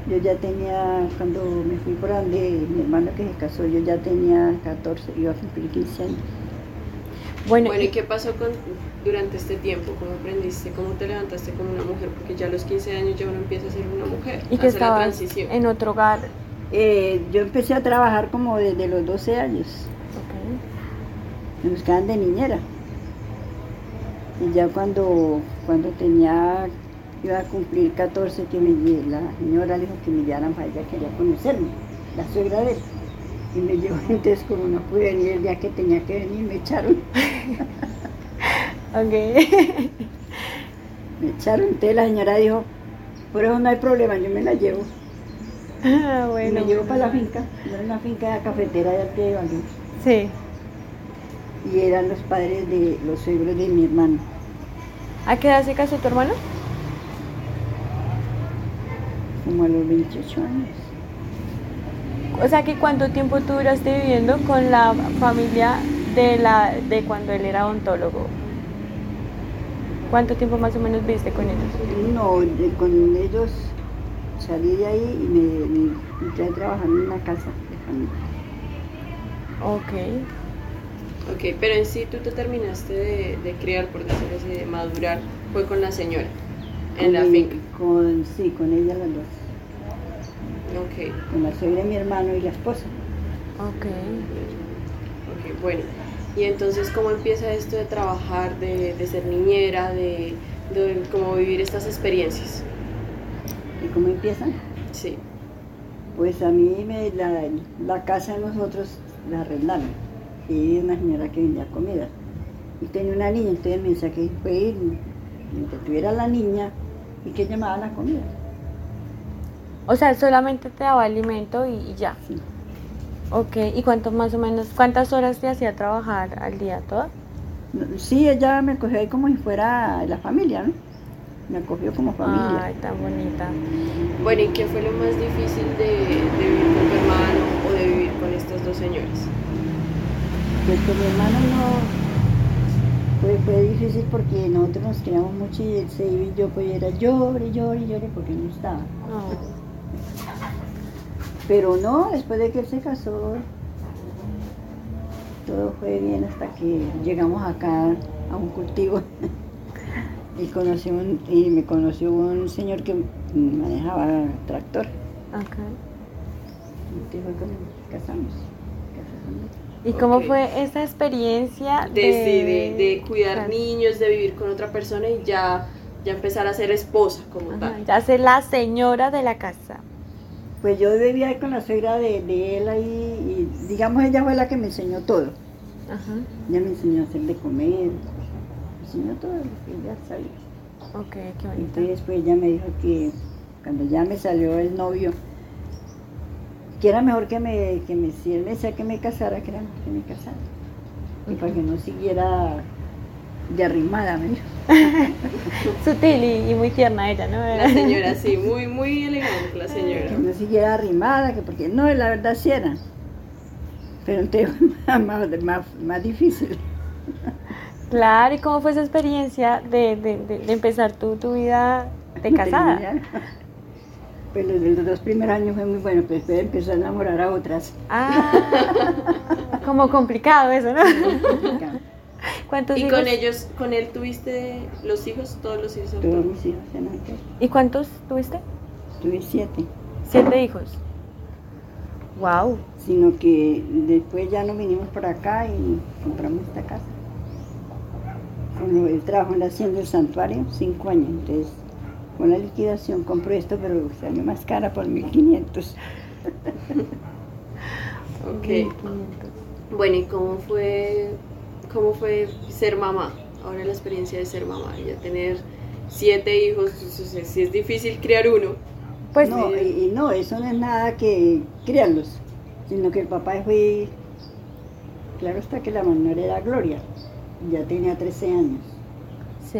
yo 0.09 0.17
ya 0.17 0.35
tenía, 0.35 1.07
cuando 1.17 1.43
me 1.43 1.77
fui 1.77 1.93
por 1.93 2.09
donde 2.09 2.65
mi 2.69 2.81
hermano 2.81 3.11
que 3.15 3.25
se 3.27 3.33
casó, 3.33 3.65
yo 3.65 3.79
ya 3.79 3.97
tenía 3.97 4.53
14, 4.63 5.11
iba 5.17 5.31
a 5.31 5.35
cumplir 5.35 5.69
15 5.69 6.03
años. 6.03 6.15
Bueno, 7.47 7.67
Bueno, 7.67 7.83
y- 7.83 7.87
¿y 7.87 7.89
qué 7.89 8.03
pasó 8.03 8.33
con, 8.33 8.49
durante 9.05 9.37
este 9.37 9.55
tiempo? 9.57 9.93
¿Cómo 9.99 10.11
aprendiste? 10.11 10.71
¿Cómo 10.71 10.89
te 10.93 11.07
levantaste 11.07 11.51
como 11.51 11.71
una 11.71 11.83
mujer? 11.83 12.09
Porque 12.09 12.35
ya 12.35 12.47
a 12.47 12.49
los 12.49 12.63
15 12.63 12.95
años 12.95 13.17
ya 13.19 13.27
uno 13.27 13.37
empieza 13.37 13.67
a 13.67 13.71
ser 13.71 13.83
una 13.95 14.05
mujer. 14.05 14.41
y 14.49 14.55
a 14.55 14.59
que 14.59 14.67
hacer 14.67 14.81
la 14.81 14.95
transición. 14.95 15.51
en 15.51 15.65
otro 15.65 15.91
hogar. 15.91 16.19
Eh, 16.71 17.21
yo 17.31 17.41
empecé 17.41 17.73
a 17.73 17.81
trabajar 17.83 18.29
como 18.29 18.57
desde 18.57 18.87
los 18.87 19.05
12 19.05 19.39
años, 19.39 19.65
Ok. 20.15 21.63
me 21.63 21.69
buscaban 21.71 22.07
de 22.07 22.17
niñera. 22.17 22.59
Y 24.41 24.53
ya 24.53 24.67
cuando, 24.69 25.41
cuando 25.65 25.89
tenía, 25.89 26.67
iba 27.23 27.39
a 27.39 27.43
cumplir 27.43 27.93
14, 27.93 28.45
que 28.45 28.59
me, 28.59 28.69
la 29.09 29.21
señora 29.37 29.77
le 29.77 29.85
dijo 29.85 29.95
que 30.05 30.11
me 30.11 30.23
llevaran 30.23 30.53
para 30.53 30.67
ella, 30.67 30.81
quería 30.89 31.09
conocerme, 31.17 31.67
la 32.15 32.25
suegra 32.33 32.61
de 32.61 32.71
él. 32.71 32.77
Y 33.55 33.59
me 33.59 33.77
llevó, 33.77 33.97
entonces 34.09 34.45
como 34.47 34.67
no 34.67 34.79
pude 34.83 35.13
venir 35.13 35.31
el 35.33 35.41
día 35.43 35.59
que 35.59 35.69
tenía 35.69 36.05
que 36.05 36.19
venir, 36.19 36.47
me 36.47 36.55
echaron. 36.55 36.97
Ok. 38.91 39.13
Me 41.21 41.29
echaron, 41.31 41.67
entonces 41.67 41.95
la 41.95 42.05
señora 42.05 42.37
dijo, 42.37 42.63
por 43.33 43.43
eso 43.43 43.59
no 43.59 43.69
hay 43.69 43.75
problema, 43.75 44.17
yo 44.17 44.29
me 44.29 44.41
la 44.41 44.53
llevo. 44.53 44.83
Ah, 45.83 46.29
Y 46.47 46.51
me 46.51 46.61
llevo 46.61 46.83
para 46.83 47.07
la 47.07 47.09
finca, 47.09 47.43
era 47.71 47.83
una 47.83 47.99
finca 47.99 48.39
cafetera 48.41 48.91
de 48.91 49.01
Arte 49.01 49.21
de 49.21 49.35
Valor. 49.35 49.61
Sí. 50.03 50.29
Y 51.73 51.79
eran 51.79 52.09
los 52.09 52.19
padres 52.19 52.67
de 52.69 52.97
los 53.05 53.19
suegros 53.19 53.55
de 53.57 53.67
mi 53.67 53.85
hermano. 53.85 54.17
¿A 55.27 55.37
qué 55.37 55.47
edad 55.49 55.63
se 55.63 55.73
casó 55.73 55.97
tu 55.97 56.07
hermano? 56.07 56.33
como 59.45 59.63
a 59.63 59.67
los 59.67 59.87
28 59.87 60.41
años. 60.41 60.69
O 62.43 62.47
sea, 62.47 62.63
que 62.63 62.75
¿cuánto 62.75 63.09
tiempo 63.09 63.39
tú 63.41 63.53
duraste 63.53 63.99
viviendo 64.01 64.37
con 64.45 64.69
la 64.69 64.93
familia 65.19 65.75
de, 66.15 66.37
la, 66.37 66.73
de 66.87 67.01
cuando 67.03 67.31
él 67.33 67.45
era 67.45 67.65
odontólogo? 67.65 68.27
¿Cuánto 70.11 70.35
tiempo 70.35 70.57
más 70.57 70.75
o 70.75 70.79
menos 70.79 71.05
viste 71.05 71.31
con 71.31 71.45
ellos? 71.45 72.13
No, 72.13 72.39
de- 72.41 72.69
con 72.77 73.15
ellos 73.15 73.51
salí 74.39 74.75
de 74.75 74.85
ahí 74.85 75.19
y 75.23 75.27
me, 75.27 75.65
me 75.65 76.27
entré 76.27 76.45
a 76.45 76.49
trabajar 76.49 76.85
en 76.85 76.91
una 77.07 77.17
casa 77.17 77.45
de 77.69 77.77
familia. 77.87 78.09
Ok. 79.65 80.38
Ok, 81.33 81.55
pero 81.59 81.75
en 81.75 81.85
sí 81.85 82.05
tú 82.09 82.17
te 82.17 82.31
terminaste 82.31 82.93
de, 82.93 83.37
de 83.43 83.53
criar, 83.61 83.87
por 83.87 84.03
decirlo 84.03 84.37
así, 84.37 84.59
de 84.59 84.65
madurar, 84.65 85.19
fue 85.53 85.65
con 85.65 85.81
la 85.81 85.91
señora, 85.91 86.27
en 86.97 87.05
Con 87.05 87.13
la 87.13 87.23
mi- 87.23 87.43
finca. 87.43 87.55
Con, 87.77 88.25
sí, 88.37 88.49
con 88.57 88.73
ella 88.73 88.95
las 88.95 89.07
dos. 89.07 89.25
Ok, 90.75 91.31
Con 91.31 91.43
la 91.43 91.53
suegra 91.55 91.83
de 91.83 91.89
mi 91.89 91.95
hermano 91.95 92.35
y 92.35 92.41
la 92.41 92.49
esposa. 92.51 92.85
Ok. 93.59 93.85
ok, 93.85 95.61
bueno. 95.61 95.81
Y 96.37 96.43
entonces, 96.43 96.89
¿cómo 96.91 97.11
empieza 97.11 97.51
esto 97.53 97.75
de 97.75 97.85
trabajar, 97.85 98.57
de, 98.59 98.93
de 98.93 99.07
ser 99.07 99.25
niñera, 99.25 99.91
de, 99.91 100.33
de 100.73 101.01
cómo 101.11 101.35
vivir 101.35 101.59
estas 101.61 101.85
experiencias? 101.85 102.63
¿Y 103.83 103.87
cómo 103.93 104.07
empiezan? 104.07 104.53
Sí, 104.91 105.17
Pues 106.17 106.41
a 106.41 106.49
mí 106.49 106.83
me, 106.87 107.11
la, 107.11 107.41
la 107.85 108.03
casa 108.05 108.33
de 108.33 108.39
nosotros 108.45 108.89
la 109.29 109.41
arrendaron. 109.41 110.08
Y 110.49 110.79
una 110.79 110.95
señora 110.95 111.29
que 111.29 111.41
vendía 111.41 111.65
comida. 111.67 112.07
Y 112.81 112.85
tenía 112.87 113.13
una 113.13 113.31
niña, 113.31 113.49
entonces 113.51 113.81
me 113.81 113.89
decía 113.89 114.11
que 114.11 114.29
fue 114.41 114.53
ir, 114.53 114.75
mientras 115.51 115.83
tuviera 115.83 116.11
la 116.11 116.27
niña 116.27 116.71
y 117.25 117.31
que 117.31 117.45
llamaba 117.47 117.77
la 117.77 117.89
comida. 117.93 118.21
O 119.85 119.95
sea, 119.95 120.13
solamente 120.15 120.69
te 120.69 120.83
daba 120.83 121.03
alimento 121.03 121.65
y, 121.65 121.73
y 121.75 121.95
ya. 121.95 122.15
Sí. 122.27 122.35
Ok. 123.31 123.57
¿Y 123.75 123.83
cuánto 123.83 124.11
más 124.11 124.33
o 124.33 124.37
menos, 124.39 124.67
cuántas 124.75 125.13
horas 125.13 125.39
te 125.39 125.47
hacía 125.47 125.75
trabajar 125.75 126.41
al 126.41 126.57
día? 126.57 126.81
¿Todas? 126.87 127.09
No, 127.73 127.85
Sí, 127.97 128.27
ella 128.27 128.61
me 128.61 128.77
cogió 128.77 128.99
ahí 128.99 129.07
como 129.07 129.27
si 129.27 129.35
fuera 129.35 130.05
la 130.05 130.17
familia, 130.17 130.63
¿no? 130.63 130.73
Me 131.49 131.57
acogió 131.59 131.93
como 131.93 132.13
familia. 132.13 132.63
Ay, 132.63 132.75
tan 132.75 132.99
bonita. 133.01 133.49
Bueno, 134.23 134.41
¿y 134.41 134.47
qué 134.49 134.65
fue 134.67 134.81
lo 134.81 134.91
más 134.91 135.09
difícil 135.17 135.65
de, 135.77 135.85
de 136.37 136.49
vivir 136.49 136.73
con 136.73 136.89
tu 136.89 136.95
hermano 136.95 137.39
o 137.67 137.71
de 137.73 137.87
vivir 137.87 138.11
con 138.19 138.33
estas 138.33 138.63
dos 138.65 138.77
señoras? 138.77 139.27
Pues 140.69 140.81
con 140.81 140.99
mi 140.99 141.05
hermano 141.07 141.39
no 141.39 141.79
fue, 143.21 143.37
fue 143.39 143.63
difícil 143.69 144.05
porque 144.11 144.47
nosotros 144.49 144.83
nos 144.83 144.97
queríamos 144.97 145.33
mucho 145.33 145.63
y 145.63 145.77
él 145.77 145.89
se 145.89 146.05
iba 146.07 146.23
y 146.25 146.33
yo 146.37 146.47
pues 146.49 146.69
era 146.71 146.89
llore, 146.91 147.51
llore, 147.51 147.87
llore 147.87 148.07
porque 148.13 148.33
no 148.33 148.49
estaba. 148.51 148.77
Oh. 149.11 149.33
Pero 151.47 151.75
no, 151.77 152.11
después 152.11 152.39
de 152.39 152.51
que 152.51 152.59
él 152.59 152.67
se 152.67 152.81
casó, 152.81 153.33
todo 155.47 155.73
fue 155.79 155.97
bien 155.99 156.23
hasta 156.25 156.53
que 156.53 156.83
llegamos 157.03 157.41
acá 157.41 157.95
a 158.31 158.37
un 158.37 158.49
cultivo 158.49 159.01
y, 160.39 160.45
conocí 160.45 160.91
un- 160.91 161.19
y 161.27 161.49
me 161.49 161.65
conoció 161.65 162.11
un 162.11 162.47
señor 162.47 162.83
que 162.83 162.95
manejaba 163.33 164.05
tractor. 164.45 164.85
Ok. 165.33 165.57
Entonces 166.93 167.23
fue 167.23 167.97
casamos. 167.97 168.33
casamos. 168.93 169.68
¿Y 169.85 169.93
cómo 169.93 170.21
fue 170.21 170.61
esa 170.63 170.83
experiencia 170.83 171.89
De, 171.93 172.01
sí, 172.01 172.43
de, 172.43 172.73
de 172.75 173.03
cuidar 173.07 173.35
Claro. 173.35 173.49
niños, 173.49 173.99
de 173.99 174.09
vivir 174.09 174.35
con 174.35 174.49
otra 174.49 174.71
persona 174.71 175.09
y 175.09 175.23
ya, 175.23 175.67
ya 176.03 176.13
empezar 176.13 176.47
a 176.47 176.53
ser 176.53 176.71
esposa 176.71 177.23
como 177.31 177.51
Ajá, 177.51 177.59
tal. 177.59 177.85
ya 177.85 178.01
ser 178.01 178.19
la 178.19 178.41
señora 178.41 179.09
de 179.11 179.23
la 179.23 179.37
casa. 179.37 179.79
Pues 180.61 180.77
yo 180.79 180.91
vivía 180.99 181.39
con 181.39 181.51
la 181.51 181.61
suegra 181.61 181.97
de, 181.97 182.21
de 182.21 182.57
él 182.57 182.67
ahí 182.69 182.83
y 182.83 183.67
digamos 183.67 184.03
ella 184.03 184.23
fue 184.23 184.35
la 184.35 184.47
que 184.47 184.57
me 184.57 184.67
enseñó 184.67 184.99
todo. 185.01 185.31
Ajá. 185.89 186.13
Ella 186.49 186.59
me 186.61 186.67
enseñó 186.69 187.03
a 187.03 187.05
hacer 187.05 187.21
de 187.21 187.35
comer, 187.35 187.69
me 188.79 188.85
enseñó 188.85 189.13
todo 189.15 189.33
lo 189.33 189.43
que 189.43 189.71
ella 189.71 189.95
sabía. 190.07 190.27
Ok, 190.93 191.11
qué 191.39 191.47
bonito. 191.47 191.79
Entonces 191.79 191.89
después 191.89 192.19
ella 192.19 192.35
me 192.35 192.47
dijo 192.47 192.65
que 192.81 193.11
cuando 193.63 193.85
ya 193.85 194.03
me 194.05 194.17
salió 194.17 194.57
el 194.59 194.75
novio, 194.75 195.11
que 196.79 196.89
era 196.89 197.01
mejor 197.01 197.27
que 197.27 197.39
me, 197.39 197.83
que 197.85 197.95
me, 197.95 198.11
si 198.11 198.33
él 198.35 198.43
me 198.43 198.51
decía 198.51 198.75
que 198.75 198.83
me 198.83 198.99
casara, 198.99 199.43
que 199.43 199.51
era 199.51 199.61
mejor 199.61 199.81
que 199.83 199.91
me 199.91 200.03
casara. 200.03 200.37
Y 201.25 201.35
para 201.35 201.53
que 201.53 201.63
no 201.63 201.77
siguiera 201.77 202.67
de 203.47 203.63
arrimada, 203.65 204.17
me. 204.17 204.43
Sutil 205.83 206.23
y, 206.23 206.51
y 206.51 206.55
muy 206.55 206.71
tierna 206.71 207.11
ella, 207.11 207.27
¿no? 207.27 207.37
La 207.55 207.69
señora, 207.69 208.15
sí, 208.15 208.37
muy, 208.37 208.67
muy 208.67 209.03
elegante 209.05 209.55
la 209.55 209.67
Que 209.67 209.69
señora. 209.69 210.17
no 210.17 210.33
siguiera 210.33 210.75
arrimada, 210.75 211.33
que 211.33 211.41
porque 211.41 211.69
no, 211.69 211.91
la 211.93 212.09
verdad 212.09 212.35
sí 212.35 212.51
era. 212.51 212.79
Pero 214.03 214.21
entonces 214.21 214.49
más, 214.87 214.99
más, 215.05 215.29
más, 215.43 215.75
más 215.75 216.03
difícil. 216.03 216.59
Claro, 217.89 218.35
¿y 218.35 218.39
cómo 218.39 218.61
fue 218.61 218.71
esa 218.71 218.81
experiencia 218.81 219.61
de, 219.61 219.95
de, 219.95 220.17
de, 220.25 220.39
de 220.45 220.53
empezar 220.53 220.93
tu, 220.93 221.17
tu 221.17 221.33
vida 221.33 221.97
de 222.21 222.31
casada? 222.33 222.99
Pues 224.33 224.45
los, 224.47 224.61
los 224.61 224.85
dos 224.85 224.99
primeros 224.99 225.35
años 225.35 225.55
fue 225.55 225.65
muy 225.65 225.79
bueno, 225.79 226.03
pero 226.07 226.15
después 226.19 226.39
empezó 226.39 226.71
a 226.71 226.75
enamorar 226.75 227.19
a 227.19 227.31
otras. 227.31 227.73
Ah, 227.89 228.31
como 229.65 229.89
complicado 229.89 230.51
eso, 230.51 230.71
¿no? 230.73 230.81
¿Cuántos 232.47 232.77
Y 232.77 232.81
hijos? 232.81 232.99
con 232.99 233.07
ellos, 233.07 233.47
con 233.57 233.73
él 233.73 233.89
tuviste 233.93 234.59
los 234.83 235.07
hijos, 235.07 235.37
todos 235.41 235.61
los 235.61 235.75
hijos. 235.77 235.91
Todos 235.91 236.25
mis 236.25 236.45
hijos 236.45 236.61
en 236.73 236.87
aquel. 236.87 237.15
¿Y 237.39 237.47
cuántos 237.47 237.87
tuviste? 238.07 238.39
Tuve 239.01 239.21
siete. 239.21 239.65
Siete 240.07 240.43
hijos. 240.43 240.77
Wow. 242.19 242.57
Sino 242.85 243.17
que 243.17 243.63
después 243.87 244.29
ya 244.29 244.43
nos 244.43 244.57
vinimos 244.57 244.87
para 244.89 245.11
acá 245.11 245.47
y 245.47 245.79
compramos 246.03 246.41
esta 246.47 246.61
casa. 246.63 246.83
Como 248.59 248.87
él 248.87 249.01
trabajó 249.05 249.33
en 249.33 249.39
la 249.39 249.45
hacienda 249.45 249.77
del 249.77 249.87
santuario, 249.87 250.45
cinco 250.51 250.89
años. 250.89 251.07
Entonces, 251.09 251.47
con 252.19 252.31
la 252.31 252.37
liquidación 252.37 253.05
compró 253.05 253.33
esto, 253.33 253.57
pero 253.59 253.89
salió 253.99 254.23
más 254.23 254.45
cara 254.45 254.73
por 254.73 254.87
1500. 254.87 255.75
Ok. 258.21 258.47
Bueno, 259.69 259.95
¿y 259.97 260.05
cómo 260.07 260.39
fue, 260.39 261.19
cómo 261.71 261.93
fue 261.93 262.27
ser 262.49 262.75
mamá? 262.77 263.13
Ahora 263.43 263.63
la 263.65 263.71
experiencia 263.71 264.19
de 264.19 264.25
ser 264.25 264.45
mamá, 264.45 264.77
ya 264.79 264.99
tener 264.99 265.45
siete 265.87 266.45
hijos, 266.45 266.71
si 266.71 267.41
es 267.41 267.51
difícil 267.51 267.99
criar 268.01 268.27
uno. 268.29 268.57
Pues 269.13 269.29
no, 269.29 269.55
y, 269.55 269.85
y 269.85 269.91
no, 269.91 270.11
eso 270.11 270.39
no 270.39 270.47
es 270.47 270.55
nada 270.55 270.97
que 270.97 271.47
criarlos, 271.65 272.23
sino 272.65 272.91
que 272.91 273.01
el 273.01 273.07
papá 273.07 273.41
fue, 273.43 273.97
claro 275.19 275.37
está 275.39 275.61
que 275.61 275.69
la 275.71 275.83
menor 275.83 276.17
era 276.17 276.39
Gloria, 276.41 276.81
ya 277.39 277.67
tenía 277.67 277.97
13 277.97 278.31
años. 278.33 278.81
sí. 279.39 279.59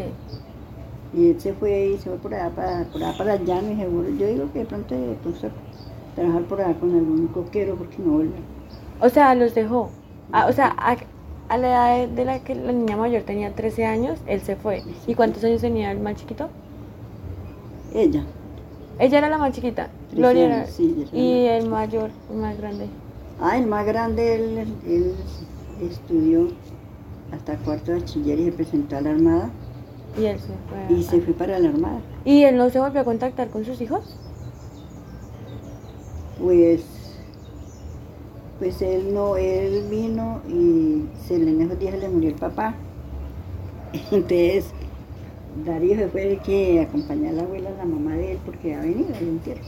Y 1.14 1.32
él 1.32 1.40
se 1.42 1.54
fue 1.54 1.88
y 1.90 1.98
se 1.98 2.10
fue 2.10 2.20
por 2.20 2.34
allá 2.34 2.50
para, 2.56 2.86
por 2.92 3.04
allá 3.04 3.18
para 3.18 3.36
llano 3.38 3.72
y 3.72 3.76
seguro, 3.78 4.10
yo 4.10 4.28
digo 4.28 4.52
que 4.52 4.60
de 4.60 4.66
pronto 4.66 4.96
a 4.96 6.16
trabajar 6.16 6.44
por 6.48 6.62
allá 6.62 6.80
con 6.80 6.94
algún 6.96 7.28
coquero 7.30 7.76
porque 7.78 7.98
no 8.00 8.14
volvió. 8.14 8.44
O 9.00 9.10
sea, 9.10 9.36
los 9.36 9.54
dejó. 9.56 9.92
Ah, 10.32 10.48
o 10.48 10.54
sea, 10.54 10.76
a, 10.78 10.98
a 11.50 11.58
la 11.58 11.68
edad 12.04 12.10
de 12.10 12.26
la 12.26 12.44
que 12.44 12.56
la 12.56 12.72
niña 12.72 12.98
mayor 12.98 13.24
tenía 13.24 13.56
13 13.56 13.86
años, 13.86 14.22
él 14.26 14.42
se 14.42 14.56
fue. 14.56 14.88
¿Y 15.06 15.16
cuántos 15.16 15.44
años 15.44 15.62
tenía 15.62 15.92
el 15.92 16.00
más 16.00 16.16
chiquito? 16.16 16.52
Ella, 17.94 18.24
Ella 19.00 19.18
era 19.18 19.30
la 19.30 19.40
más 19.40 19.52
chiquita. 19.54 19.96
13 20.10 20.16
Gloria 20.16 20.46
era. 20.46 20.68
sí, 20.68 21.08
Y 21.12 21.46
el 21.46 21.66
mayor, 21.66 22.12
el 22.30 22.38
más 22.38 22.58
grande. 22.58 22.96
ah, 23.38 23.58
el 23.58 23.68
más 23.68 23.86
grande, 23.86 24.36
él, 24.36 24.58
él 24.86 25.16
estudió 25.80 26.50
hasta 27.32 27.58
cuarto 27.60 27.92
de 27.92 28.00
bachiller 28.00 28.40
y 28.40 28.46
se 28.46 28.52
presentó 28.54 28.98
a 28.98 29.02
la 29.02 29.12
Armada 29.12 29.52
Y 30.20 30.26
él 30.26 30.40
se 30.40 30.48
fue. 30.48 30.98
y 30.98 31.04
se 31.04 31.22
fue 31.22 31.34
para 31.34 31.60
la 31.60 31.70
Armada. 31.70 32.00
¿Y 32.26 32.44
él 32.44 32.58
no 32.58 32.70
se 32.70 32.80
volvió 32.80 33.02
a 33.02 33.04
contactar 33.04 33.50
con 33.50 33.64
sus 33.66 33.80
hijos? 33.82 34.18
Pues, 36.42 36.82
pues 38.60 38.82
él 38.82 39.14
no, 39.14 39.36
él 39.38 39.86
vino 39.90 40.42
y 40.48 41.06
se 41.28 41.38
le 41.38 41.52
en 41.52 41.62
esos 41.62 41.80
días 41.80 41.98
le 42.00 42.10
murió 42.10 42.30
el 42.30 42.36
papá. 42.36 42.76
Entonces, 44.12 44.66
Darío 45.66 45.96
se 45.96 46.08
fue 46.10 46.34
el 46.34 46.40
que 46.40 46.82
acompañó 46.82 47.30
a 47.30 47.34
la 47.34 47.42
abuela, 47.44 47.70
a 47.70 47.74
la 47.74 47.86
mamá 47.86 48.16
de 48.16 48.34
él, 48.34 48.40
porque 48.46 48.76
ha 48.76 48.82
venido 48.82 49.10
al 49.16 49.24
entierro. 49.28 49.62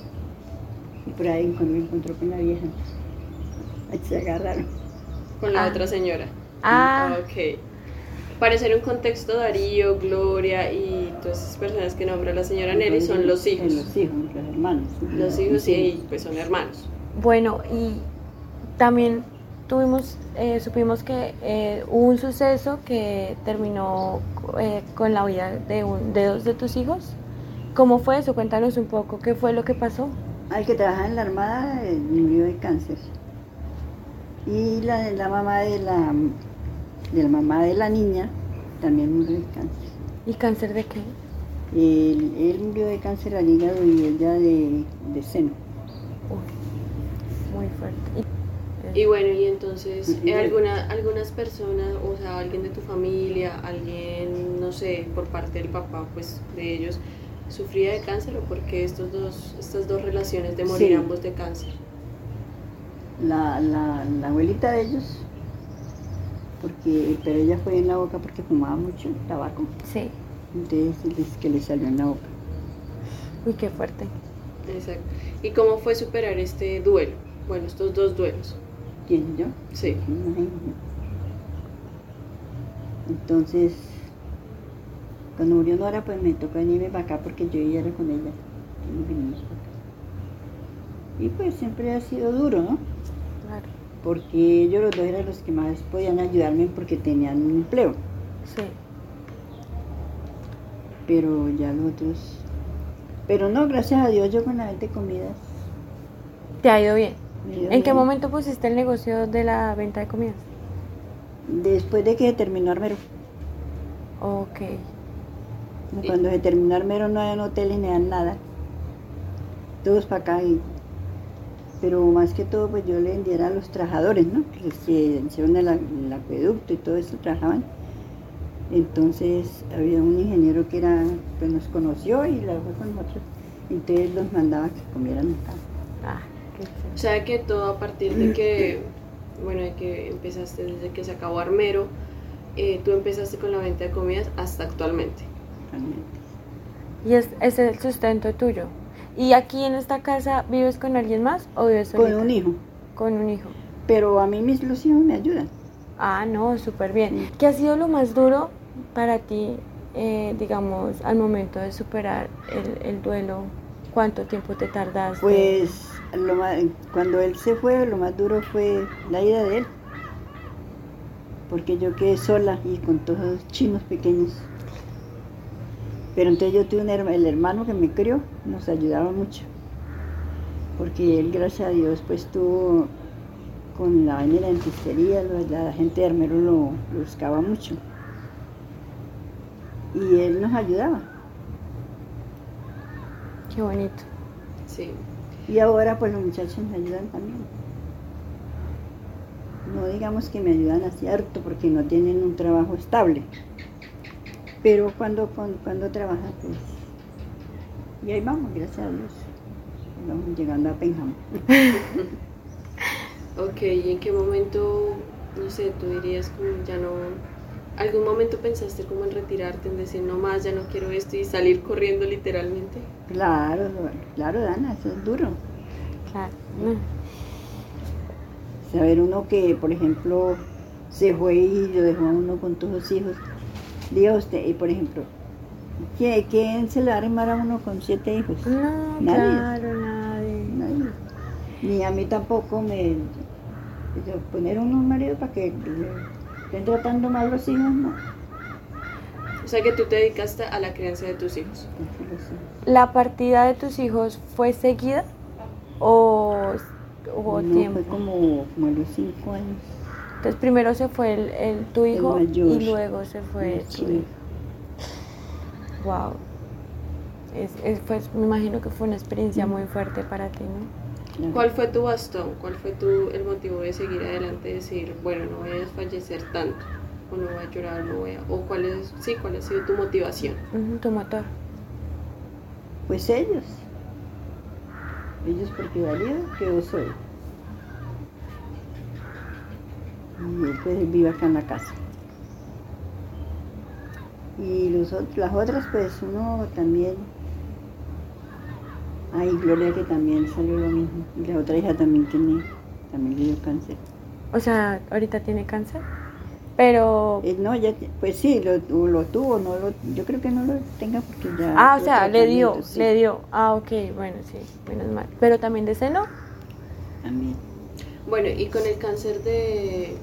Y 1.06 1.10
por 1.12 1.28
ahí 1.28 1.52
cuando 1.58 1.74
me 1.74 1.80
encontró 1.80 2.16
con 2.16 2.30
la 2.30 2.38
vieja, 2.38 2.66
ahí 3.92 4.00
se 4.08 4.18
agarraron. 4.20 4.68
Con 5.40 5.54
la 5.54 5.66
Ah. 5.66 5.70
otra 5.70 5.88
señora. 5.88 6.28
Ah, 6.64 7.18
Ok. 7.20 7.58
Para 8.42 8.56
hacer 8.56 8.76
un 8.76 8.82
contexto, 8.82 9.38
Darío, 9.38 10.00
Gloria 10.00 10.74
y 10.74 11.14
todas 11.22 11.42
esas 11.44 11.58
personas 11.58 11.94
que 11.94 12.06
nombra 12.08 12.34
la 12.34 12.44
señora 12.44 12.74
Nelly 12.76 13.00
son 13.00 13.28
los 13.28 13.46
Eh, 13.46 13.52
hijos. 13.52 13.72
Los 13.74 13.96
hijos, 13.96 14.16
los 14.36 14.46
hermanos. 14.50 14.88
Los 15.14 15.40
hijos 15.40 15.68
y 15.68 16.04
pues 16.10 16.24
son 16.24 16.36
hermanos. 16.38 16.90
bueno, 17.22 17.60
y 17.72 18.02
también 18.78 19.24
tuvimos, 19.68 20.18
eh, 20.36 20.60
supimos 20.60 21.04
que 21.04 21.36
eh, 21.44 21.84
hubo 21.88 22.08
un 22.08 22.18
suceso 22.18 22.80
que 22.84 23.38
terminó 23.46 24.22
eh, 24.60 24.82
con 24.96 25.14
la 25.14 25.24
vida 25.26 25.52
de, 25.68 25.84
un- 25.84 26.12
de 26.14 26.26
dos 26.26 26.44
de 26.44 26.56
tus 26.56 26.76
hijos. 26.78 27.14
¿Cómo 27.76 28.00
fue 28.00 28.18
eso? 28.18 28.34
Cuéntanos 28.34 28.76
un 28.78 28.86
poco, 28.86 29.20
¿qué 29.20 29.36
fue 29.36 29.54
lo 29.54 29.64
que 29.64 29.76
pasó? 29.76 30.10
Al 30.50 30.66
que 30.66 30.74
trabajaba 30.76 31.08
en 31.08 31.16
la 31.16 31.22
Armada 31.22 31.86
eh, 31.86 31.94
murió 31.96 32.46
de 32.46 32.58
cáncer. 32.58 32.98
Y 34.48 34.82
la, 34.82 35.12
la 35.12 35.30
mamá 35.30 35.60
de 35.60 35.80
la, 35.80 36.12
de 37.14 37.24
la 37.24 37.30
mamá 37.30 37.64
de 37.66 37.74
la 37.74 37.90
niña 37.90 38.30
también 38.82 39.16
murió 39.18 39.38
de 39.38 39.46
cáncer. 39.54 39.90
¿Y 40.26 40.34
cáncer 40.34 40.74
de 40.74 40.84
qué? 40.84 41.00
Él, 41.76 42.34
él 42.38 42.60
murió 42.68 42.86
de 42.88 43.00
cáncer 43.00 43.36
al 43.36 43.48
hígado 43.50 43.84
y 43.84 44.06
ella 44.06 44.34
de, 44.34 44.84
de 45.14 45.24
seno. 45.24 45.52
Uy, 46.30 47.58
muy 47.58 47.68
fuerte. 47.80 47.98
Y- 48.94 49.06
bueno, 49.06 49.28
y 49.30 49.46
entonces. 49.46 50.18
¿eh, 50.26 50.36
alguna, 50.36 50.86
algunas 50.88 51.32
personas, 51.32 51.96
o 52.04 52.18
sea, 52.18 52.40
alguien 52.40 52.64
de 52.64 52.70
tu 52.70 52.82
familia, 52.82 53.58
alguien, 53.64 54.60
no 54.60 54.72
sé, 54.74 55.08
por 55.16 55.26
parte 55.28 55.60
del 55.60 55.70
papá, 55.70 56.06
pues 56.14 56.42
de 56.58 56.76
ellos, 56.76 57.00
sufría 57.48 57.94
de 57.94 58.02
cáncer 58.02 58.36
o 58.38 58.42
porque 58.42 58.84
estos 58.84 59.12
dos, 59.14 59.56
estas 59.60 59.88
dos 59.88 60.02
relaciones 60.02 60.58
de 60.58 60.66
morir 60.66 60.88
Sí. 60.90 60.94
ambos 60.94 61.22
de 61.24 61.32
cáncer? 61.34 61.70
La, 63.26 63.60
la, 63.62 64.04
la 64.20 64.28
abuelita 64.28 64.72
de 64.72 64.82
ellos, 64.82 65.20
porque, 66.62 67.18
pero 67.24 67.40
ella 67.40 67.58
fue 67.58 67.78
en 67.78 67.88
la 67.88 67.98
boca 67.98 68.20
porque 68.20 68.44
fumaba 68.44 68.76
mucho 68.76 69.10
tabaco. 69.28 69.66
Sí. 69.92 70.10
Entonces 70.54 71.18
es 71.18 71.38
que 71.38 71.50
le 71.50 71.60
salió 71.60 71.88
en 71.88 71.98
la 71.98 72.06
boca. 72.06 72.28
Uy, 73.46 73.54
qué 73.54 73.70
fuerte. 73.70 74.06
Exacto. 74.68 75.02
¿Y 75.42 75.52
cómo 75.52 75.78
fue 75.78 75.96
superar 75.96 76.38
este 76.38 76.82
duelo? 76.82 77.14
Bueno, 77.48 77.66
estos 77.66 77.94
dos 77.94 78.16
duelos. 78.16 78.56
¿Quién 79.08 79.36
yo? 79.38 79.48
Sí. 79.74 79.96
Entonces, 83.10 83.74
cuando 85.36 85.56
murió 85.56 85.76
Nora, 85.76 86.06
pues 86.06 86.22
me 86.22 86.34
tocó 86.34 86.56
venirme 86.56 86.90
para 86.90 87.04
acá 87.04 87.20
porque 87.24 87.50
yo 87.50 87.60
ya 87.62 87.80
era 87.80 87.92
con 87.92 88.10
ella. 88.12 88.32
Y. 91.20 91.26
Y 91.26 91.30
pues 91.30 91.56
siempre 91.56 91.94
ha 91.94 92.02
sido 92.02 92.32
duro, 92.32 92.62
¿no? 92.62 92.78
Porque 94.04 94.64
ellos 94.64 94.82
los 94.82 94.92
dos 94.92 95.06
eran 95.06 95.26
los 95.26 95.38
que 95.40 95.52
más 95.52 95.80
podían 95.92 96.20
ayudarme 96.20 96.68
porque 96.74 96.98
tenían 96.98 97.42
un 97.44 97.52
empleo. 97.52 97.92
Sí. 98.56 98.64
Pero 101.08 101.50
ya 101.50 101.72
los 101.74 101.94
otros... 101.94 102.38
Pero 103.28 103.50
no, 103.50 103.68
gracias 103.68 104.04
a 104.06 104.10
Dios, 104.10 104.32
yo 104.32 104.44
con 104.44 104.58
la 104.58 104.66
venta 104.68 104.88
de 104.88 104.92
comidas. 104.92 105.32
¿Te 106.62 106.70
ha 106.70 106.82
ido 106.82 106.96
bien? 106.96 107.14
ido 107.56 107.72
¿En 107.72 107.84
qué 107.84 107.94
momento 107.94 108.30
pusiste 108.30 108.68
el 108.68 108.76
negocio 108.76 109.28
de 109.28 109.44
la 109.44 109.74
venta 109.76 110.00
de 110.00 110.08
comidas? 110.08 110.36
Después 111.48 112.04
de 112.06 112.16
que 112.16 112.28
se 112.30 112.34
terminó 112.34 112.72
Armero. 112.72 112.96
Ok. 114.22 114.62
Y- 116.02 116.08
Cuando 116.08 116.30
se 116.30 116.40
terminó 116.40 116.76
Armero 116.76 117.08
no 117.08 117.20
había 117.20 117.42
hoteles 117.44 117.78
ni 117.78 117.88
nada. 117.88 118.36
Todos 119.84 120.06
para 120.06 120.22
acá. 120.22 120.44
y- 120.44 120.60
pero 121.82 122.06
más 122.12 122.34
que 122.34 122.46
todo, 122.46 122.70
pues 122.72 122.86
yo 122.86 123.00
le 123.02 123.12
vendiera 123.12 123.48
a 123.48 123.52
los 123.52 123.72
trabajadores, 123.72 124.28
¿no? 124.28 124.46
Los 124.64 124.80
que 124.80 125.24
hicieron 125.26 125.58
el, 125.58 125.68
el 125.68 126.14
acueducto 126.14 126.74
y 126.74 126.78
todo 126.78 126.98
eso 126.98 127.18
trabajaban. 127.20 127.66
Entonces 128.70 129.66
había 129.72 130.02
un 130.04 130.20
ingeniero 130.20 130.68
que 130.70 130.78
era, 130.80 131.20
pues 131.40 131.52
nos 131.52 131.68
conoció 131.70 132.26
y 132.26 132.42
la 132.42 132.62
fue 132.62 132.76
con 132.76 132.96
nosotros. 132.96 133.26
Entonces 133.70 134.14
los 134.16 134.32
mandaba 134.32 134.74
que 134.74 134.84
comieran 134.94 135.34
acá. 135.34 135.60
Ah, 136.04 136.30
qué 136.54 136.64
O 136.94 136.98
sea 136.98 137.24
que 137.26 137.40
todo 137.40 137.66
a 137.72 137.80
partir 137.80 138.18
de 138.18 138.34
que, 138.34 138.94
bueno, 139.38 139.62
de 139.62 139.76
que 139.76 140.10
empezaste, 140.10 140.66
desde 140.66 140.94
que 140.94 141.04
se 141.04 141.12
acabó 141.12 141.40
Armero, 141.40 141.92
eh, 142.56 142.82
tú 142.84 142.92
empezaste 142.92 143.40
con 143.40 143.52
la 143.52 143.60
venta 143.60 143.86
de 143.86 143.92
comidas 143.92 144.32
hasta 144.38 144.64
actualmente. 144.66 145.32
realmente. 145.72 146.22
Y 147.04 147.14
es, 147.14 147.36
ese 147.42 147.66
es 147.66 147.74
el 147.74 147.80
sustento 147.80 148.34
tuyo. 148.36 148.72
¿Y 149.18 149.34
aquí 149.34 149.64
en 149.64 149.74
esta 149.76 150.02
casa 150.02 150.46
vives 150.50 150.78
con 150.78 150.96
alguien 150.96 151.24
más 151.24 151.48
o 151.56 151.68
vives 151.68 151.92
Con 151.92 152.02
solita? 152.04 152.22
un 152.22 152.30
hijo. 152.30 152.54
Con 152.96 153.14
un 153.14 153.30
hijo. 153.30 153.50
Pero 153.88 154.20
a 154.20 154.28
mí 154.28 154.42
mis 154.42 154.64
los 154.64 154.86
hijos 154.86 155.02
me 155.04 155.16
ayudan. 155.16 155.50
Ah, 155.98 156.26
no, 156.26 156.58
súper 156.58 156.94
bien. 156.94 157.30
¿Qué 157.38 157.48
ha 157.48 157.54
sido 157.54 157.76
lo 157.76 157.88
más 157.88 158.14
duro 158.16 158.50
para 158.94 159.20
ti 159.20 159.58
eh, 159.94 160.34
digamos, 160.40 161.02
al 161.04 161.18
momento 161.18 161.60
de 161.60 161.74
superar 161.74 162.30
el, 162.50 162.88
el 162.88 163.02
duelo, 163.02 163.44
cuánto 163.94 164.24
tiempo 164.24 164.56
te 164.56 164.68
tardaste? 164.68 165.20
Pues 165.20 165.90
lo 166.14 166.36
más- 166.36 166.62
cuando 166.94 167.20
él 167.20 167.36
se 167.36 167.56
fue, 167.56 167.86
lo 167.86 167.98
más 167.98 168.16
duro 168.16 168.42
fue 168.42 168.88
la 169.10 169.22
ida 169.22 169.44
de 169.44 169.58
él. 169.60 169.66
Porque 171.50 171.78
yo 171.78 171.94
quedé 171.96 172.16
sola 172.16 172.58
y 172.64 172.78
con 172.78 173.00
todos 173.00 173.20
los 173.20 173.48
chinos 173.50 173.82
pequeños. 173.84 174.42
Pero 176.16 176.30
entonces 176.30 176.54
yo 176.54 176.68
tuve 176.68 176.82
un 176.84 176.90
herma- 176.90 177.14
el 177.14 177.26
hermano 177.26 177.66
que 177.66 177.74
me 177.74 177.92
crió, 177.94 178.22
nos 178.46 178.70
ayudaba 178.70 179.12
mucho. 179.12 179.44
Porque 180.78 181.20
él, 181.20 181.32
gracias 181.32 181.70
a 181.70 181.72
Dios, 181.72 182.04
pues 182.06 182.26
tuvo 182.32 182.88
con 183.74 184.06
la 184.06 184.16
vaina 184.16 184.36
de 184.36 184.42
la 184.42 184.48
dentistería, 184.50 185.24
la 185.24 185.74
gente 185.74 186.02
de 186.02 186.08
Armero 186.08 186.36
lo, 186.42 186.80
lo 186.94 187.00
buscaba 187.00 187.42
mucho. 187.42 187.76
Y 189.94 190.20
él 190.20 190.42
nos 190.42 190.54
ayudaba. 190.54 191.02
Qué 193.50 193.62
bonito. 193.62 194.04
Sí. 194.66 195.06
Y 195.48 195.60
ahora 195.60 196.00
pues 196.00 196.14
los 196.14 196.22
muchachos 196.24 196.60
me 196.60 196.78
ayudan 196.78 197.10
también. 197.10 197.50
No 199.64 199.88
digamos 199.88 200.30
que 200.30 200.42
me 200.42 200.52
ayudan 200.52 200.84
así 200.84 201.08
harto 201.08 201.42
porque 201.42 201.70
no 201.70 201.86
tienen 201.86 202.24
un 202.24 202.36
trabajo 202.36 202.76
estable. 202.76 203.24
Pero 204.64 204.92
cuando, 204.98 205.28
cuando, 205.28 205.58
cuando 205.64 205.90
trabajan 205.90 206.34
pues... 206.42 206.58
Y 208.06 208.12
ahí 208.12 208.22
vamos, 208.22 208.54
gracias 208.54 208.80
a 208.80 208.90
Dios. 208.90 209.12
Vamos 210.08 210.38
llegando 210.38 210.70
a 210.70 210.74
Penjam. 210.74 211.14
Ok, 213.38 213.62
¿y 213.62 213.92
en 213.92 214.00
qué 214.00 214.12
momento, 214.12 214.90
no 215.42 215.50
sé, 215.50 215.72
tú 215.80 215.88
dirías 215.88 216.30
como 216.30 216.64
ya 216.66 216.78
no... 216.78 216.90
¿Algún 217.78 218.04
momento 218.04 218.38
pensaste 218.38 218.84
como 218.84 219.06
en 219.06 219.12
retirarte, 219.12 219.70
en 219.70 219.78
decir 219.78 220.02
no 220.02 220.18
más, 220.18 220.44
ya 220.44 220.52
no 220.52 220.64
quiero 220.70 220.92
esto 220.92 221.16
y 221.16 221.24
salir 221.24 221.62
corriendo 221.62 222.06
literalmente? 222.06 222.80
Claro, 223.08 223.70
claro, 224.16 224.42
Dana, 224.42 224.74
eso 224.74 224.90
es 224.90 225.04
duro. 225.06 225.30
Claro. 226.12 226.34
Saber 228.74 229.00
uno 229.00 229.26
que, 229.30 229.56
por 229.60 229.72
ejemplo, 229.72 230.36
se 230.90 231.16
fue 231.16 231.36
y 231.36 231.68
lo 231.70 231.82
dejó 231.84 232.06
a 232.06 232.10
uno 232.10 232.36
con 232.36 232.56
todos 232.56 232.74
los 232.74 232.92
hijos. 232.92 233.16
Diga 233.92 234.14
usted, 234.14 234.46
y 234.46 234.54
por 234.54 234.70
ejemplo, 234.70 235.04
¿quién, 235.98 236.24
quién 236.30 236.70
se 236.70 236.80
le 236.82 236.88
va 236.92 236.96
a 236.96 236.98
arrimar 237.00 237.30
a 237.30 237.36
uno 237.36 237.60
con 237.60 237.82
siete 237.82 238.14
hijos? 238.16 238.38
No, 238.46 239.00
Nadie. 239.02 239.38
claro, 239.38 239.74
nadie. 239.74 240.46
Nadie. 240.58 240.92
Ni 241.62 241.84
a 241.84 241.92
mí 241.92 242.06
tampoco 242.06 242.62
me... 242.62 242.96
yo 244.08 244.18
poner 244.32 244.58
uno 244.60 244.78
un 244.78 244.88
marido 244.88 245.16
para 245.18 245.32
que 245.34 245.54
estén 246.46 246.66
tratando 246.66 247.10
mal 247.10 247.30
los 247.32 247.48
hijos, 247.48 247.72
no. 247.72 247.94
O 249.44 249.48
sea 249.48 249.62
que 249.62 249.74
tú 249.74 249.86
te 249.86 249.98
dedicaste 249.98 250.46
a 250.46 250.60
la 250.60 250.74
crianza 250.74 251.06
de 251.08 251.16
tus 251.16 251.36
hijos. 251.36 251.68
¿La 252.66 252.94
partida 252.94 253.46
de 253.46 253.54
tus 253.56 253.80
hijos 253.80 254.20
fue 254.36 254.54
seguida 254.54 255.04
o 255.80 256.54
hubo 257.14 257.42
no, 257.42 257.54
tiempo? 257.54 257.80
fue 257.80 257.88
como, 257.90 258.46
como 258.56 258.68
a 258.68 258.72
los 258.72 258.88
cinco 258.96 259.34
años. 259.34 259.58
Entonces 260.22 260.40
primero 260.40 260.76
se 260.76 260.88
fue 260.88 261.16
el, 261.16 261.30
el- 261.32 261.66
tu 261.74 261.84
El 261.84 261.96
hijo 261.96 262.14
mayor. 262.16 262.48
y 262.62 262.66
luego 262.70 263.04
se 263.06 263.22
fue 263.24 263.56
El 263.58 263.64
tu 263.64 263.70
chico. 263.72 263.92
hijo. 263.92 264.04
Wow. 265.84 266.14
Es, 267.36 267.52
es- 267.64 267.80
pues, 267.80 268.14
me 268.14 268.26
imagino 268.28 268.62
que 268.62 268.70
fue 268.70 268.86
una 268.86 268.98
experiencia 268.98 269.48
muy 269.48 269.64
fuerte 269.64 270.04
para 270.04 270.30
ti, 270.30 270.44
¿no? 270.44 271.32
¿Cuál 271.34 271.50
fue 271.50 271.68
tu 271.70 271.82
bastón? 271.82 272.36
¿Cuál 272.40 272.54
fue 272.54 272.72
tu, 272.74 273.10
el 273.10 273.24
motivo 273.26 273.62
de 273.62 273.74
seguir 273.74 274.02
adelante 274.04 274.52
y 274.52 274.54
decir, 274.54 274.96
bueno, 275.04 275.26
no 275.26 275.38
voy 275.38 275.50
a 275.50 275.56
desfallecer 275.56 276.22
tanto? 276.32 276.64
O 277.12 277.16
no 277.18 277.26
voy 277.26 277.44
a 277.44 277.50
llorar, 277.50 277.84
no 277.84 277.96
voy 277.96 278.12
a... 278.12 278.22
O 278.30 278.42
cuál 278.42 278.66
es, 278.66 278.94
sí, 279.00 279.16
cuál 279.22 279.36
ha 279.38 279.42
sido 279.42 279.66
tu 279.66 279.74
motivación? 279.74 280.36
Tu 280.82 280.92
motor. 280.92 281.24
Pues 282.88 283.10
ellos. 283.10 283.44
Ellos 285.26 285.52
porque 285.58 285.82
valía 285.82 286.16
que 286.38 286.46
yo 286.46 286.62
soy. 286.62 286.86
Y 290.22 290.44
él 290.46 290.60
pues 290.64 290.78
él 290.78 290.88
vive 290.88 291.10
acá 291.10 291.26
en 291.26 291.34
la 291.34 291.42
casa. 291.42 291.74
Y 294.38 294.70
los, 294.70 294.94
las 295.16 295.34
otras 295.34 295.66
pues 295.72 296.02
uno 296.02 296.48
también. 296.56 296.96
Ay, 299.14 299.30
Gloria 299.42 299.74
que 299.74 299.84
también 299.84 300.28
salió 300.28 300.58
lo 300.58 300.70
mismo. 300.70 301.06
Y 301.22 301.28
la 301.28 301.40
otra 301.40 301.58
hija 301.58 301.74
también 301.74 302.06
tiene, 302.08 302.44
también 302.92 303.20
le 303.20 303.26
dio 303.26 303.44
cáncer. 303.44 303.76
O 304.34 304.40
sea, 304.40 304.80
ahorita 304.90 305.20
tiene 305.20 305.46
cáncer. 305.46 305.82
Pero... 306.56 307.22
Eh, 307.24 307.36
no, 307.40 307.56
ya, 307.56 307.74
pues 308.00 308.18
sí, 308.18 308.42
lo, 308.42 308.60
tuvo, 308.62 309.40
no 309.40 309.58
lo, 309.58 309.74
yo 309.96 310.06
creo 310.06 310.22
que 310.22 310.30
no 310.30 310.44
lo 310.44 310.60
tenga 310.80 311.02
porque 311.02 311.30
ya. 311.42 311.56
Ah, 311.58 311.78
o 311.80 311.84
sea, 311.84 312.08
le 312.08 312.28
dio, 312.28 312.62
sí, 312.62 312.80
le 312.80 312.94
dio. 312.94 313.22
Ah, 313.32 313.54
ok, 313.56 313.72
bueno, 313.96 314.18
sí, 314.26 314.38
menos 314.70 314.92
mal. 314.92 315.08
Pero 315.20 315.40
también 315.40 315.66
de 315.66 315.76
seno. 315.76 316.06
También. 317.04 317.36
Bueno, 318.08 318.30
y 318.30 318.48
con 318.48 318.66
el 318.66 318.78
cáncer 318.78 319.24
de, 319.24 319.96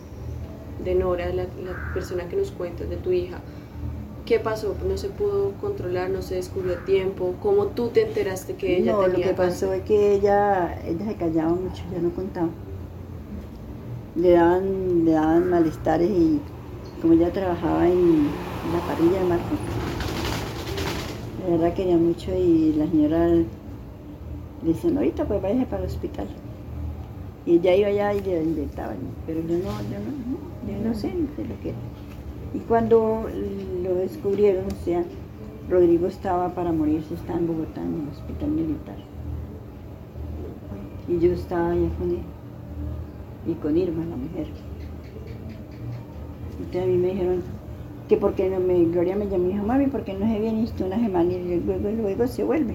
de 0.85 0.95
Nora, 0.95 1.27
la, 1.29 1.45
la 1.45 1.93
persona 1.95 2.29
que 2.29 2.37
nos 2.37 2.51
cuentas, 2.51 2.89
de 2.89 2.97
tu 2.97 3.13
hija, 3.13 3.41
¿qué 4.29 4.39
pasó? 4.39 4.75
¿No 4.87 4.99
se 4.99 5.09
pudo 5.09 5.53
controlar? 5.61 6.11
¿No 6.11 6.21
se 6.21 6.35
descubrió 6.35 6.75
a 6.75 6.85
tiempo? 6.85 7.35
¿Cómo 7.43 7.69
tú 7.69 7.89
te 7.89 8.03
enteraste 8.03 8.57
que 8.57 8.77
ella 8.77 8.93
no, 8.93 9.07
lo 9.07 9.13
tenía 9.13 9.29
que 9.29 9.35
pasó 9.35 9.69
cáncer? 9.69 9.81
es 9.81 9.83
que 9.85 10.15
ella, 10.17 10.79
ella 10.87 11.07
se 11.07 11.15
callaba 11.17 11.51
mucho, 11.51 11.83
ya 11.91 11.99
no 11.99 12.11
contaba. 12.11 12.49
Le 14.17 14.33
daban, 14.33 15.05
le 15.07 15.13
daban 15.13 15.49
malestares 15.49 16.11
y 16.11 16.41
como 17.01 17.15
ella 17.15 17.33
trabajaba 17.33 17.89
en 17.89 18.27
la 18.73 18.81
parrilla 18.87 19.21
de 19.21 19.29
Marco, 19.29 19.55
la 21.45 21.57
verdad 21.57 21.75
quería 21.75 21.97
mucho 21.97 22.35
y 22.35 22.75
la 22.75 22.87
señora 22.87 23.29
le 23.29 23.47
decían, 24.63 24.99
ahorita 24.99 25.25
pues 25.25 25.41
váyase 25.41 25.67
para 25.67 25.85
el 25.85 25.89
hospital. 25.89 26.27
Y 27.47 27.55
ella 27.55 27.75
iba 27.77 27.89
allá 27.89 28.13
y 28.13 28.21
le 28.21 28.43
inyectaban, 28.43 28.99
pero 29.27 29.41
yo 29.41 29.57
no, 29.57 29.71
yo 29.89 29.99
no, 30.01 30.11
no, 30.11 30.39
de 30.69 31.45
lo 31.45 31.61
que. 31.61 31.75
Y 32.55 32.59
cuando 32.61 33.27
lo 33.83 33.95
descubrieron, 33.97 34.67
o 34.67 34.85
sea, 34.85 35.05
Rodrigo 35.69 36.07
estaba 36.07 36.55
para 36.55 36.73
morirse, 36.73 37.15
estaba 37.15 37.39
en 37.39 37.47
Bogotá, 37.47 37.83
en 37.83 38.03
el 38.03 38.09
hospital 38.09 38.51
militar. 38.51 38.97
Y 41.09 41.19
yo 41.19 41.33
estaba 41.33 41.71
allá 41.71 41.89
con 41.99 42.11
él. 42.11 42.23
Y 43.47 43.55
con 43.55 43.77
Irma, 43.77 44.05
la 44.05 44.17
mujer. 44.17 44.47
Entonces 46.59 46.83
a 46.83 46.87
mí 46.87 46.97
me 46.97 47.09
dijeron 47.09 47.43
que 48.09 48.17
porque 48.17 48.51
no 48.51 48.61
me, 48.61 48.85
Gloria 48.87 49.17
me 49.17 49.29
llamó 49.29 49.47
y 49.47 49.53
dijo, 49.53 49.65
mami, 49.65 49.87
porque 49.87 50.15
no 50.15 50.27
se 50.27 50.41
viene 50.41 50.65
esto 50.65 50.87
una 50.87 50.97
semana 50.97 51.33
y 51.33 51.61
luego, 51.61 51.91
luego 51.91 52.27
se 52.27 52.45
vuelve. 52.45 52.75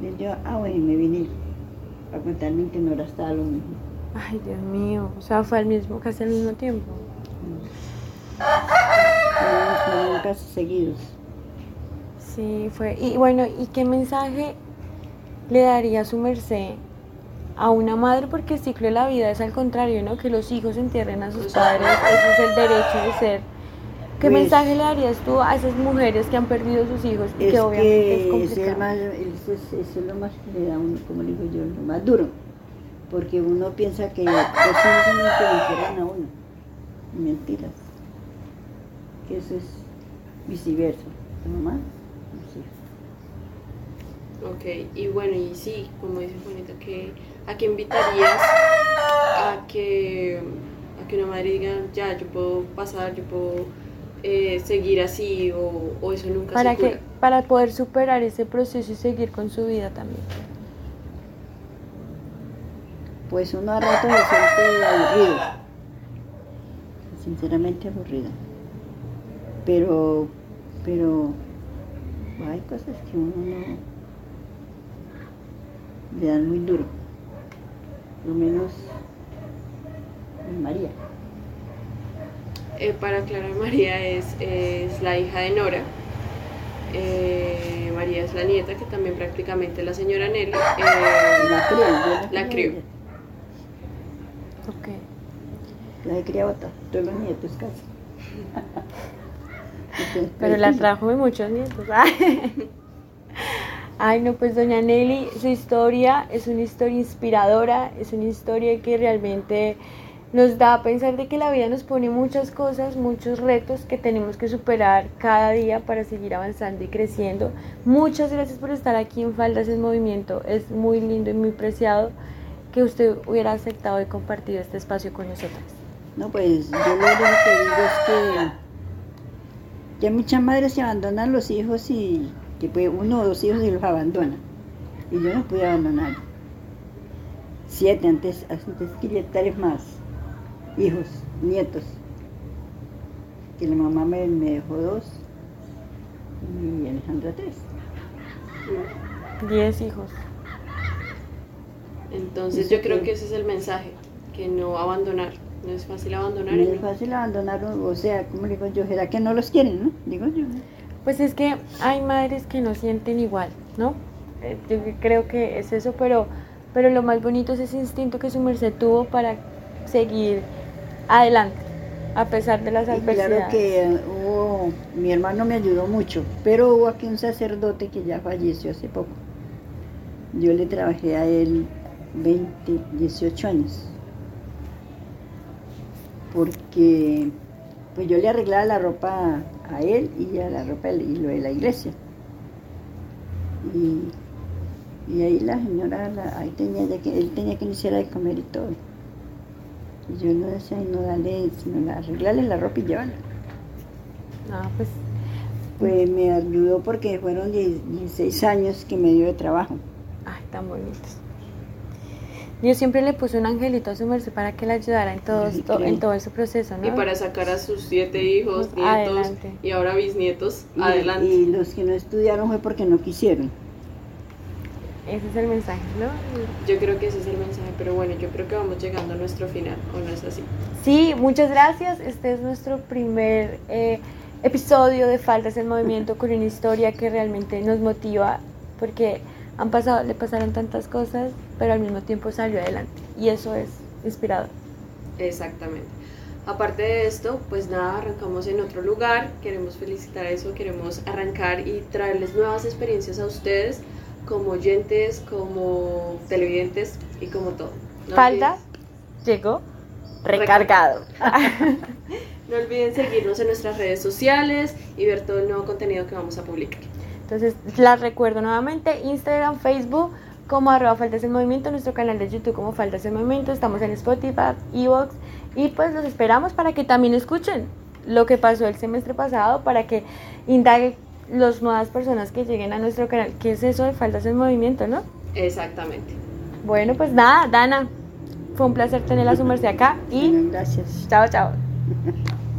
Y 0.00 0.22
yo, 0.22 0.34
ah, 0.44 0.56
bueno, 0.58 0.76
me 0.84 0.96
vine 0.96 1.26
a 2.14 2.18
contarme 2.18 2.68
que 2.68 2.78
no 2.78 2.92
era 2.92 3.04
estaba 3.04 3.32
lo 3.32 3.44
mismo. 3.44 3.89
Ay, 4.14 4.40
Dios 4.44 4.58
mío. 4.60 5.10
O 5.18 5.22
sea, 5.22 5.44
fue 5.44 5.58
al 5.58 5.66
mismo, 5.66 6.00
casi 6.00 6.22
al 6.24 6.30
mismo 6.30 6.52
tiempo. 6.52 6.90
Fueron- 8.38 10.22
casos 10.22 10.46
seguidos. 10.54 10.96
Sí, 12.18 12.70
fue. 12.72 12.96
Y 13.00 13.16
bueno, 13.16 13.44
¿y 13.46 13.66
qué 13.66 13.84
mensaje 13.84 14.54
le 15.50 15.60
daría 15.62 16.04
su 16.04 16.16
merced 16.18 16.74
a 17.56 17.70
una 17.70 17.96
madre? 17.96 18.26
Porque 18.28 18.54
el 18.54 18.60
ciclo 18.60 18.86
de 18.86 18.92
la 18.92 19.08
vida 19.08 19.30
es 19.30 19.40
al 19.40 19.52
contrario, 19.52 20.02
¿no? 20.02 20.16
Que 20.16 20.30
los 20.30 20.50
hijos 20.52 20.76
entierren 20.76 21.22
a 21.22 21.30
sus 21.32 21.52
padres, 21.52 21.82
ese 21.82 22.32
es 22.44 22.48
el 22.50 22.54
derecho 22.56 22.98
de 23.06 23.12
ser. 23.18 23.40
¿Qué 24.20 24.30
Pues- 24.30 24.42
mensaje 24.42 24.74
le 24.76 24.82
darías 24.82 25.16
tú 25.24 25.40
a 25.40 25.54
esas 25.54 25.74
mujeres 25.76 26.26
que 26.26 26.36
han 26.36 26.44
perdido 26.46 26.84
sus 26.86 27.04
hijos 27.06 27.30
y 27.38 27.44
Es 27.44 27.52
que 27.52 27.60
obviamente 27.60 28.14
es 28.14 28.20
eso 28.20 28.36
es, 28.36 28.48
complicado? 28.48 28.78
más, 28.78 28.96
eso, 28.96 29.52
es, 29.52 29.72
eso 29.72 30.00
es 30.00 30.06
lo 30.06 30.14
más 30.14 30.30
que 30.32 30.60
le 30.60 30.66
da 30.66 30.74
a 30.74 30.78
uno, 30.78 30.98
como 31.08 31.22
le 31.22 31.28
digo 31.30 31.44
yo, 31.52 31.64
lo 31.64 31.82
más 31.86 32.04
duro. 32.04 32.28
Porque 33.10 33.40
uno 33.40 33.70
piensa 33.70 34.12
que 34.12 34.22
hijos 34.22 34.34
son 34.34 35.18
los 35.18 35.32
que 35.38 35.44
a 35.44 36.04
uno. 36.04 36.26
Mentiras. 37.12 37.72
Que 39.28 39.38
eso 39.38 39.54
es 39.56 39.64
viceversa. 40.46 41.04
Mamá, 41.46 41.78
hijos. 42.56 42.80
Ok, 44.52 44.64
y 44.94 45.08
bueno, 45.08 45.36
y 45.36 45.54
sí, 45.54 45.90
como 46.00 46.20
dice 46.20 46.34
Juanita, 46.44 46.72
que, 46.84 47.12
¿a 47.46 47.56
qué 47.56 47.66
invitarías 47.66 48.40
a 49.36 49.66
que, 49.68 50.40
a 51.02 51.08
que 51.08 51.16
una 51.18 51.26
madre 51.26 51.50
diga, 51.50 51.72
ya, 51.92 52.16
yo 52.16 52.26
puedo 52.28 52.62
pasar, 52.74 53.14
yo 53.14 53.22
puedo 53.24 53.66
eh, 54.22 54.60
seguir 54.64 55.00
así 55.02 55.50
o, 55.52 55.92
o 56.00 56.12
eso 56.12 56.28
nunca 56.28 56.54
Para 56.54 56.70
se 56.70 56.76
cura? 56.76 56.90
que 56.90 56.98
para 57.20 57.42
poder 57.42 57.72
superar 57.72 58.22
ese 58.22 58.46
proceso 58.46 58.92
y 58.92 58.94
seguir 58.94 59.30
con 59.30 59.50
su 59.50 59.66
vida 59.66 59.90
también. 59.90 60.22
Pues 63.30 63.54
uno 63.54 63.72
a 63.72 63.80
rato 63.80 64.08
se 64.08 64.16
siente 64.16 64.84
aburrido. 64.86 65.38
Sinceramente 67.22 67.88
aburrido. 67.88 68.30
Pero, 69.64 70.26
pero 70.84 71.32
hay 72.50 72.60
cosas 72.60 72.96
que 73.10 73.16
uno 73.16 73.32
no 73.36 73.76
le 76.20 76.26
dan 76.26 76.48
muy 76.48 76.58
duro. 76.60 76.84
Por 78.24 78.32
lo 78.32 78.38
menos 78.38 78.72
María. 80.60 80.88
eh, 82.78 82.94
para 82.98 83.20
Clara 83.24 83.48
María 83.58 84.04
es, 84.04 84.34
es 84.40 85.00
la 85.02 85.16
hija 85.18 85.38
de 85.40 85.50
Nora. 85.50 85.82
Eh, 86.92 87.92
María 87.94 88.24
es 88.24 88.34
la 88.34 88.42
nieta, 88.42 88.74
que 88.74 88.84
también 88.86 89.14
prácticamente 89.14 89.82
la 89.84 89.94
señora 89.94 90.26
Nelly 90.28 90.50
eh, 90.50 90.50
La 91.50 91.68
crió. 91.68 91.84
la 92.32 92.48
crió. 92.48 92.72
Ok. 94.68 94.88
La 96.10 96.22
criaba 96.24 96.52
to- 96.54 96.68
todos 96.92 97.06
los 97.06 97.14
nietos 97.14 97.52
casi. 97.58 97.82
Entonces, 100.08 100.30
Pero 100.38 100.56
la 100.56 100.72
trajo 100.72 101.08
de 101.08 101.16
muchos 101.16 101.50
nietos. 101.50 101.86
Ay, 103.98 104.20
no, 104.22 104.32
pues 104.34 104.54
doña 104.54 104.80
Nelly, 104.80 105.28
su 105.40 105.48
historia 105.48 106.26
es 106.32 106.46
una 106.46 106.62
historia 106.62 106.96
inspiradora, 106.98 107.90
es 108.00 108.12
una 108.14 108.24
historia 108.24 108.80
que 108.80 108.96
realmente 108.96 109.76
nos 110.32 110.56
da 110.58 110.74
a 110.74 110.82
pensar 110.82 111.16
de 111.16 111.26
que 111.26 111.36
la 111.36 111.50
vida 111.50 111.68
nos 111.68 111.82
pone 111.82 112.08
muchas 112.08 112.50
cosas, 112.50 112.96
muchos 112.96 113.40
retos 113.40 113.82
que 113.82 113.98
tenemos 113.98 114.36
que 114.38 114.48
superar 114.48 115.08
cada 115.18 115.50
día 115.50 115.80
para 115.80 116.04
seguir 116.04 116.34
avanzando 116.34 116.82
y 116.84 116.86
creciendo. 116.86 117.50
Muchas 117.84 118.32
gracias 118.32 118.58
por 118.58 118.70
estar 118.70 118.96
aquí 118.96 119.22
en 119.22 119.34
Faldas 119.34 119.68
en 119.68 119.82
Movimiento. 119.82 120.40
Es 120.46 120.70
muy 120.70 121.00
lindo 121.00 121.28
y 121.30 121.34
muy 121.34 121.50
preciado 121.50 122.10
que 122.72 122.82
usted 122.84 123.16
hubiera 123.26 123.52
aceptado 123.52 124.00
y 124.00 124.06
compartido 124.06 124.60
este 124.60 124.76
espacio 124.78 125.12
con 125.12 125.28
nosotras. 125.28 125.79
No, 126.16 126.28
pues 126.30 126.70
yo 126.70 126.78
lo 126.78 126.94
único 126.94 127.06
que 127.44 127.62
digo 127.62 127.74
es 127.84 128.06
que, 128.06 128.50
que 130.00 130.10
muchas 130.10 130.42
madres 130.42 130.74
se 130.74 130.82
abandonan 130.82 131.32
los 131.32 131.50
hijos 131.50 131.90
y 131.90 132.30
que 132.58 132.68
pues 132.68 132.90
uno 132.94 133.20
o 133.22 133.24
dos 133.26 133.42
hijos 133.44 133.62
y 133.62 133.70
los 133.70 133.82
abandona. 133.82 134.36
Y 135.10 135.14
yo 135.22 135.34
no 135.34 135.44
pude 135.44 135.66
abandonar. 135.66 136.14
Siete, 137.68 138.08
antes, 138.08 138.44
antes 138.50 138.90
quería 139.00 139.24
tres 139.30 139.56
más. 139.56 139.84
Hijos, 140.76 141.06
nietos. 141.42 141.84
Que 143.58 143.66
la 143.68 143.76
mamá 143.76 144.04
me, 144.04 144.26
me 144.26 144.50
dejó 144.52 144.76
dos 144.76 145.04
y 146.82 146.88
Alejandra 146.88 147.32
tres. 147.36 147.54
Diez 149.48 149.80
hijos. 149.80 150.10
Entonces 152.12 152.68
yo 152.68 152.80
creo 152.82 152.98
que- 152.98 153.04
que 153.04 153.12
ese 153.12 153.26
es 153.26 153.32
el 153.32 153.44
mensaje, 153.44 153.92
que 154.34 154.48
no 154.48 154.76
abandonar. 154.78 155.32
No 155.66 155.72
es 155.72 155.84
fácil 155.86 156.14
abandonar. 156.14 156.54
No 156.54 156.62
es 156.62 156.80
fácil 156.80 157.12
abandonar, 157.12 157.64
o 157.64 157.94
sea, 157.94 158.24
como 158.26 158.46
digo 158.46 158.66
yo, 158.68 158.86
será 158.86 159.10
que 159.10 159.20
no 159.20 159.34
los 159.34 159.50
quieren, 159.50 159.84
¿no? 159.84 159.90
Digo 160.06 160.26
yo. 160.26 160.44
Pues 161.04 161.20
es 161.20 161.34
que 161.34 161.56
hay 161.82 162.00
madres 162.02 162.46
que 162.46 162.60
no 162.60 162.74
sienten 162.74 163.18
igual, 163.20 163.48
¿no? 163.76 163.94
Eh, 164.42 164.56
Yo 164.68 164.78
creo 165.00 165.28
que 165.28 165.58
es 165.58 165.72
eso, 165.72 165.92
pero, 165.98 166.26
pero 166.72 166.88
lo 166.90 167.02
más 167.02 167.22
bonito 167.22 167.52
es 167.52 167.60
ese 167.60 167.78
instinto 167.78 168.18
que 168.18 168.30
su 168.30 168.40
merced 168.40 168.72
tuvo 168.72 169.04
para 169.04 169.36
seguir 169.86 170.40
adelante, 171.08 171.56
a 172.14 172.24
pesar 172.26 172.62
de 172.64 172.70
las 172.70 172.88
Y 172.88 172.92
adversidades. 172.92 173.28
claro 173.28 173.50
que 173.50 173.82
eh, 173.82 173.98
hubo, 174.08 174.70
mi 174.96 175.12
hermano 175.12 175.44
me 175.44 175.54
ayudó 175.56 175.86
mucho, 175.86 176.24
pero 176.42 176.74
hubo 176.74 176.88
aquí 176.88 177.06
un 177.06 177.18
sacerdote 177.18 177.88
que 177.88 178.02
ya 178.04 178.20
falleció 178.20 178.70
hace 178.70 178.88
poco. 178.88 179.08
Yo 180.32 180.52
le 180.52 180.64
trabajé 180.66 181.16
a 181.16 181.26
él 181.26 181.66
20, 182.14 182.48
18 182.98 183.48
años. 183.48 183.86
Porque 186.34 187.30
pues 187.94 188.06
yo 188.08 188.18
le 188.18 188.28
arreglaba 188.28 188.64
la 188.64 188.78
ropa 188.78 189.42
a 189.70 189.80
él 189.80 190.10
y 190.18 190.38
a 190.38 190.48
la 190.48 190.64
ropa 190.64 190.90
y 190.90 191.16
lo 191.16 191.28
de 191.28 191.38
la 191.40 191.50
iglesia. 191.50 191.92
Y, 193.74 195.12
y 195.12 195.22
ahí 195.22 195.40
la 195.40 195.54
señora, 195.58 196.08
la- 196.10 196.38
ahí 196.38 196.50
tenía 196.50 196.84
ya 196.86 196.98
que, 196.98 197.18
él 197.18 197.30
tenía 197.34 197.58
que 197.58 197.64
iniciar 197.64 197.94
de 197.94 198.06
comer 198.08 198.38
y 198.38 198.42
todo. 198.42 198.68
Y 200.08 200.24
yo 200.24 200.32
no 200.34 200.46
decía, 200.46 200.78
no 200.78 201.02
darle, 201.02 201.50
sino 201.62 201.80
la- 201.86 201.98
arreglarle 201.98 202.42
la 202.42 202.56
ropa 202.56 202.80
y 202.80 202.84
llevarla. 202.84 203.12
Ah, 204.52 204.68
pues 204.76 204.88
Pues 205.78 206.10
me 206.10 206.30
ayudó 206.30 206.80
porque 206.80 207.18
fueron 207.18 207.52
10 207.52 207.80
16 207.90 208.44
años 208.44 208.84
que 208.88 208.96
me 208.96 209.12
dio 209.14 209.26
de 209.26 209.32
trabajo. 209.34 209.76
Ay, 210.26 210.42
tan 210.52 210.68
bonitos. 210.68 211.16
Dios 212.62 212.76
siempre 212.76 213.00
le 213.00 213.14
puso 213.14 213.38
un 213.38 213.46
angelito 213.46 213.90
a 213.90 213.96
su 213.96 214.04
merced 214.06 214.32
para 214.32 214.52
que 214.52 214.66
le 214.66 214.74
ayudara 214.74 215.14
en 215.14 215.20
todo, 215.20 215.46
esto- 215.46 215.80
en 215.80 215.98
todo 215.98 216.12
ese 216.12 216.28
proceso, 216.30 216.76
¿no? 216.76 216.86
Y 216.86 216.90
para 216.90 217.14
sacar 217.14 217.48
a 217.48 217.58
sus 217.58 217.80
siete 217.82 218.22
hijos, 218.22 218.68
Pues, 218.68 218.76
nietos 218.76 219.16
adelante. 219.16 219.50
y 219.62 219.70
ahora 219.70 219.94
bisnietos, 219.94 220.64
Y, 220.76 220.82
adelante. 220.82 221.24
y 221.26 221.46
los 221.46 221.68
que 221.70 221.84
no 221.84 221.92
estudiaron 221.94 222.48
fue 222.48 222.58
porque 222.58 222.84
no 222.84 222.98
quisieron. 223.00 223.50
Ese 225.08 225.26
es 225.28 225.36
el 225.36 225.48
mensaje, 225.48 225.80
¿no? 225.98 226.06
Yo 226.72 226.78
creo 226.78 226.98
que 226.98 227.06
ese 227.08 227.18
es 227.18 227.26
el 227.26 227.36
mensaje, 227.38 227.70
pero 227.78 227.94
bueno, 227.94 228.14
yo 228.20 228.28
creo 228.28 228.46
que 228.46 228.54
vamos 228.54 228.78
llegando 228.80 229.14
a 229.14 229.16
nuestro 229.16 229.48
final, 229.48 229.76
¿o 229.94 229.98
no 229.98 230.10
es 230.12 230.22
así? 230.22 230.42
Sí, 230.84 231.14
muchas 231.16 231.50
gracias. 231.50 231.98
Este 231.98 232.34
es 232.34 232.40
nuestro 232.40 232.78
primer 232.78 233.58
eh, 233.68 233.98
episodio 234.42 235.08
de 235.08 235.18
Faltas 235.18 235.56
en 235.56 235.66
Movimiento 235.66 236.16
con 236.16 236.30
una 236.30 236.44
historia 236.44 236.92
que 236.92 237.10
realmente 237.10 237.60
nos 237.62 237.80
motiva 237.80 238.38
porque 238.78 239.20
han 239.58 239.70
pasado, 239.70 240.04
le 240.04 240.14
pasaron 240.14 240.52
tantas 240.52 240.86
cosas, 240.86 241.32
pero 241.60 241.74
al 241.74 241.78
mismo 241.78 242.00
tiempo 242.00 242.32
salió 242.32 242.60
adelante 242.60 243.00
y 243.16 243.28
eso 243.28 243.54
es 243.54 243.68
inspirador. 244.04 244.48
Exactamente. 245.18 245.86
Aparte 246.46 246.82
de 246.82 247.06
esto, 247.06 247.38
pues 247.50 247.68
nada, 247.68 247.98
arrancamos 247.98 248.46
en 248.46 248.60
otro 248.60 248.80
lugar, 248.82 249.30
queremos 249.42 249.76
felicitar 249.76 250.24
eso, 250.26 250.54
queremos 250.54 251.02
arrancar 251.06 251.60
y 251.68 251.84
traerles 251.92 252.34
nuevas 252.34 252.64
experiencias 252.64 253.18
a 253.20 253.26
ustedes 253.26 253.80
como 254.26 254.52
oyentes, 254.52 255.22
como 255.28 256.18
televidentes 256.28 256.94
y 257.20 257.26
como 257.26 257.50
todo. 257.50 257.70
No 258.08 258.16
Falda 258.16 258.56
llegó 259.24 259.60
recargado. 260.24 261.02
olviden- 261.20 261.78
no 262.48 262.56
olviden 262.56 262.94
seguirnos 262.94 263.38
en 263.38 263.46
nuestras 263.48 263.76
redes 263.76 264.00
sociales 264.02 264.74
y 264.96 265.04
ver 265.04 265.20
todo 265.20 265.38
el 265.40 265.48
nuevo 265.48 265.64
contenido 265.66 266.06
que 266.06 266.14
vamos 266.14 266.38
a 266.38 266.42
publicar. 266.42 266.80
Entonces, 267.22 267.54
las 267.76 268.00
recuerdo 268.00 268.40
nuevamente, 268.40 269.00
Instagram, 269.04 269.60
Facebook, 269.60 270.10
como 270.50 270.72
arroba 270.72 270.96
Faltas 270.96 271.22
en 271.22 271.30
Movimiento, 271.30 271.70
nuestro 271.70 271.94
canal 271.94 272.18
de 272.18 272.28
YouTube 272.28 272.54
como 272.54 272.72
Faltas 272.72 273.06
en 273.06 273.14
Movimiento, 273.14 273.52
estamos 273.52 273.80
en 273.82 273.92
Spotify, 273.92 274.56
Evox, 274.74 275.14
y 275.54 275.68
pues 275.68 275.94
los 275.94 276.04
esperamos 276.04 276.52
para 276.52 276.72
que 276.72 276.82
también 276.82 277.14
escuchen 277.14 277.66
lo 278.04 278.26
que 278.26 278.36
pasó 278.36 278.66
el 278.66 278.74
semestre 278.74 279.14
pasado, 279.14 279.62
para 279.62 279.86
que 279.86 280.02
indaguen 280.48 280.96
las 281.32 281.62
nuevas 281.62 281.88
personas 281.90 282.32
que 282.32 282.44
lleguen 282.44 282.72
a 282.72 282.80
nuestro 282.80 283.06
canal. 283.06 283.32
¿Qué 283.38 283.52
es 283.52 283.62
eso 283.62 283.84
de 283.84 283.92
Faltas 283.92 284.26
en 284.26 284.36
Movimiento, 284.36 284.88
no? 284.88 285.04
Exactamente. 285.36 286.14
Bueno, 286.66 286.94
pues 286.94 287.12
nada, 287.12 287.46
Dana, 287.46 287.86
fue 288.56 288.66
un 288.66 288.74
placer 288.74 289.02
tenerla 289.02 289.30
a 289.30 289.36
su 289.36 289.44
merced 289.44 289.68
acá 289.68 289.98
y 290.10 290.48
gracias. 290.50 291.06
chao, 291.08 291.28
chao. 291.28 291.52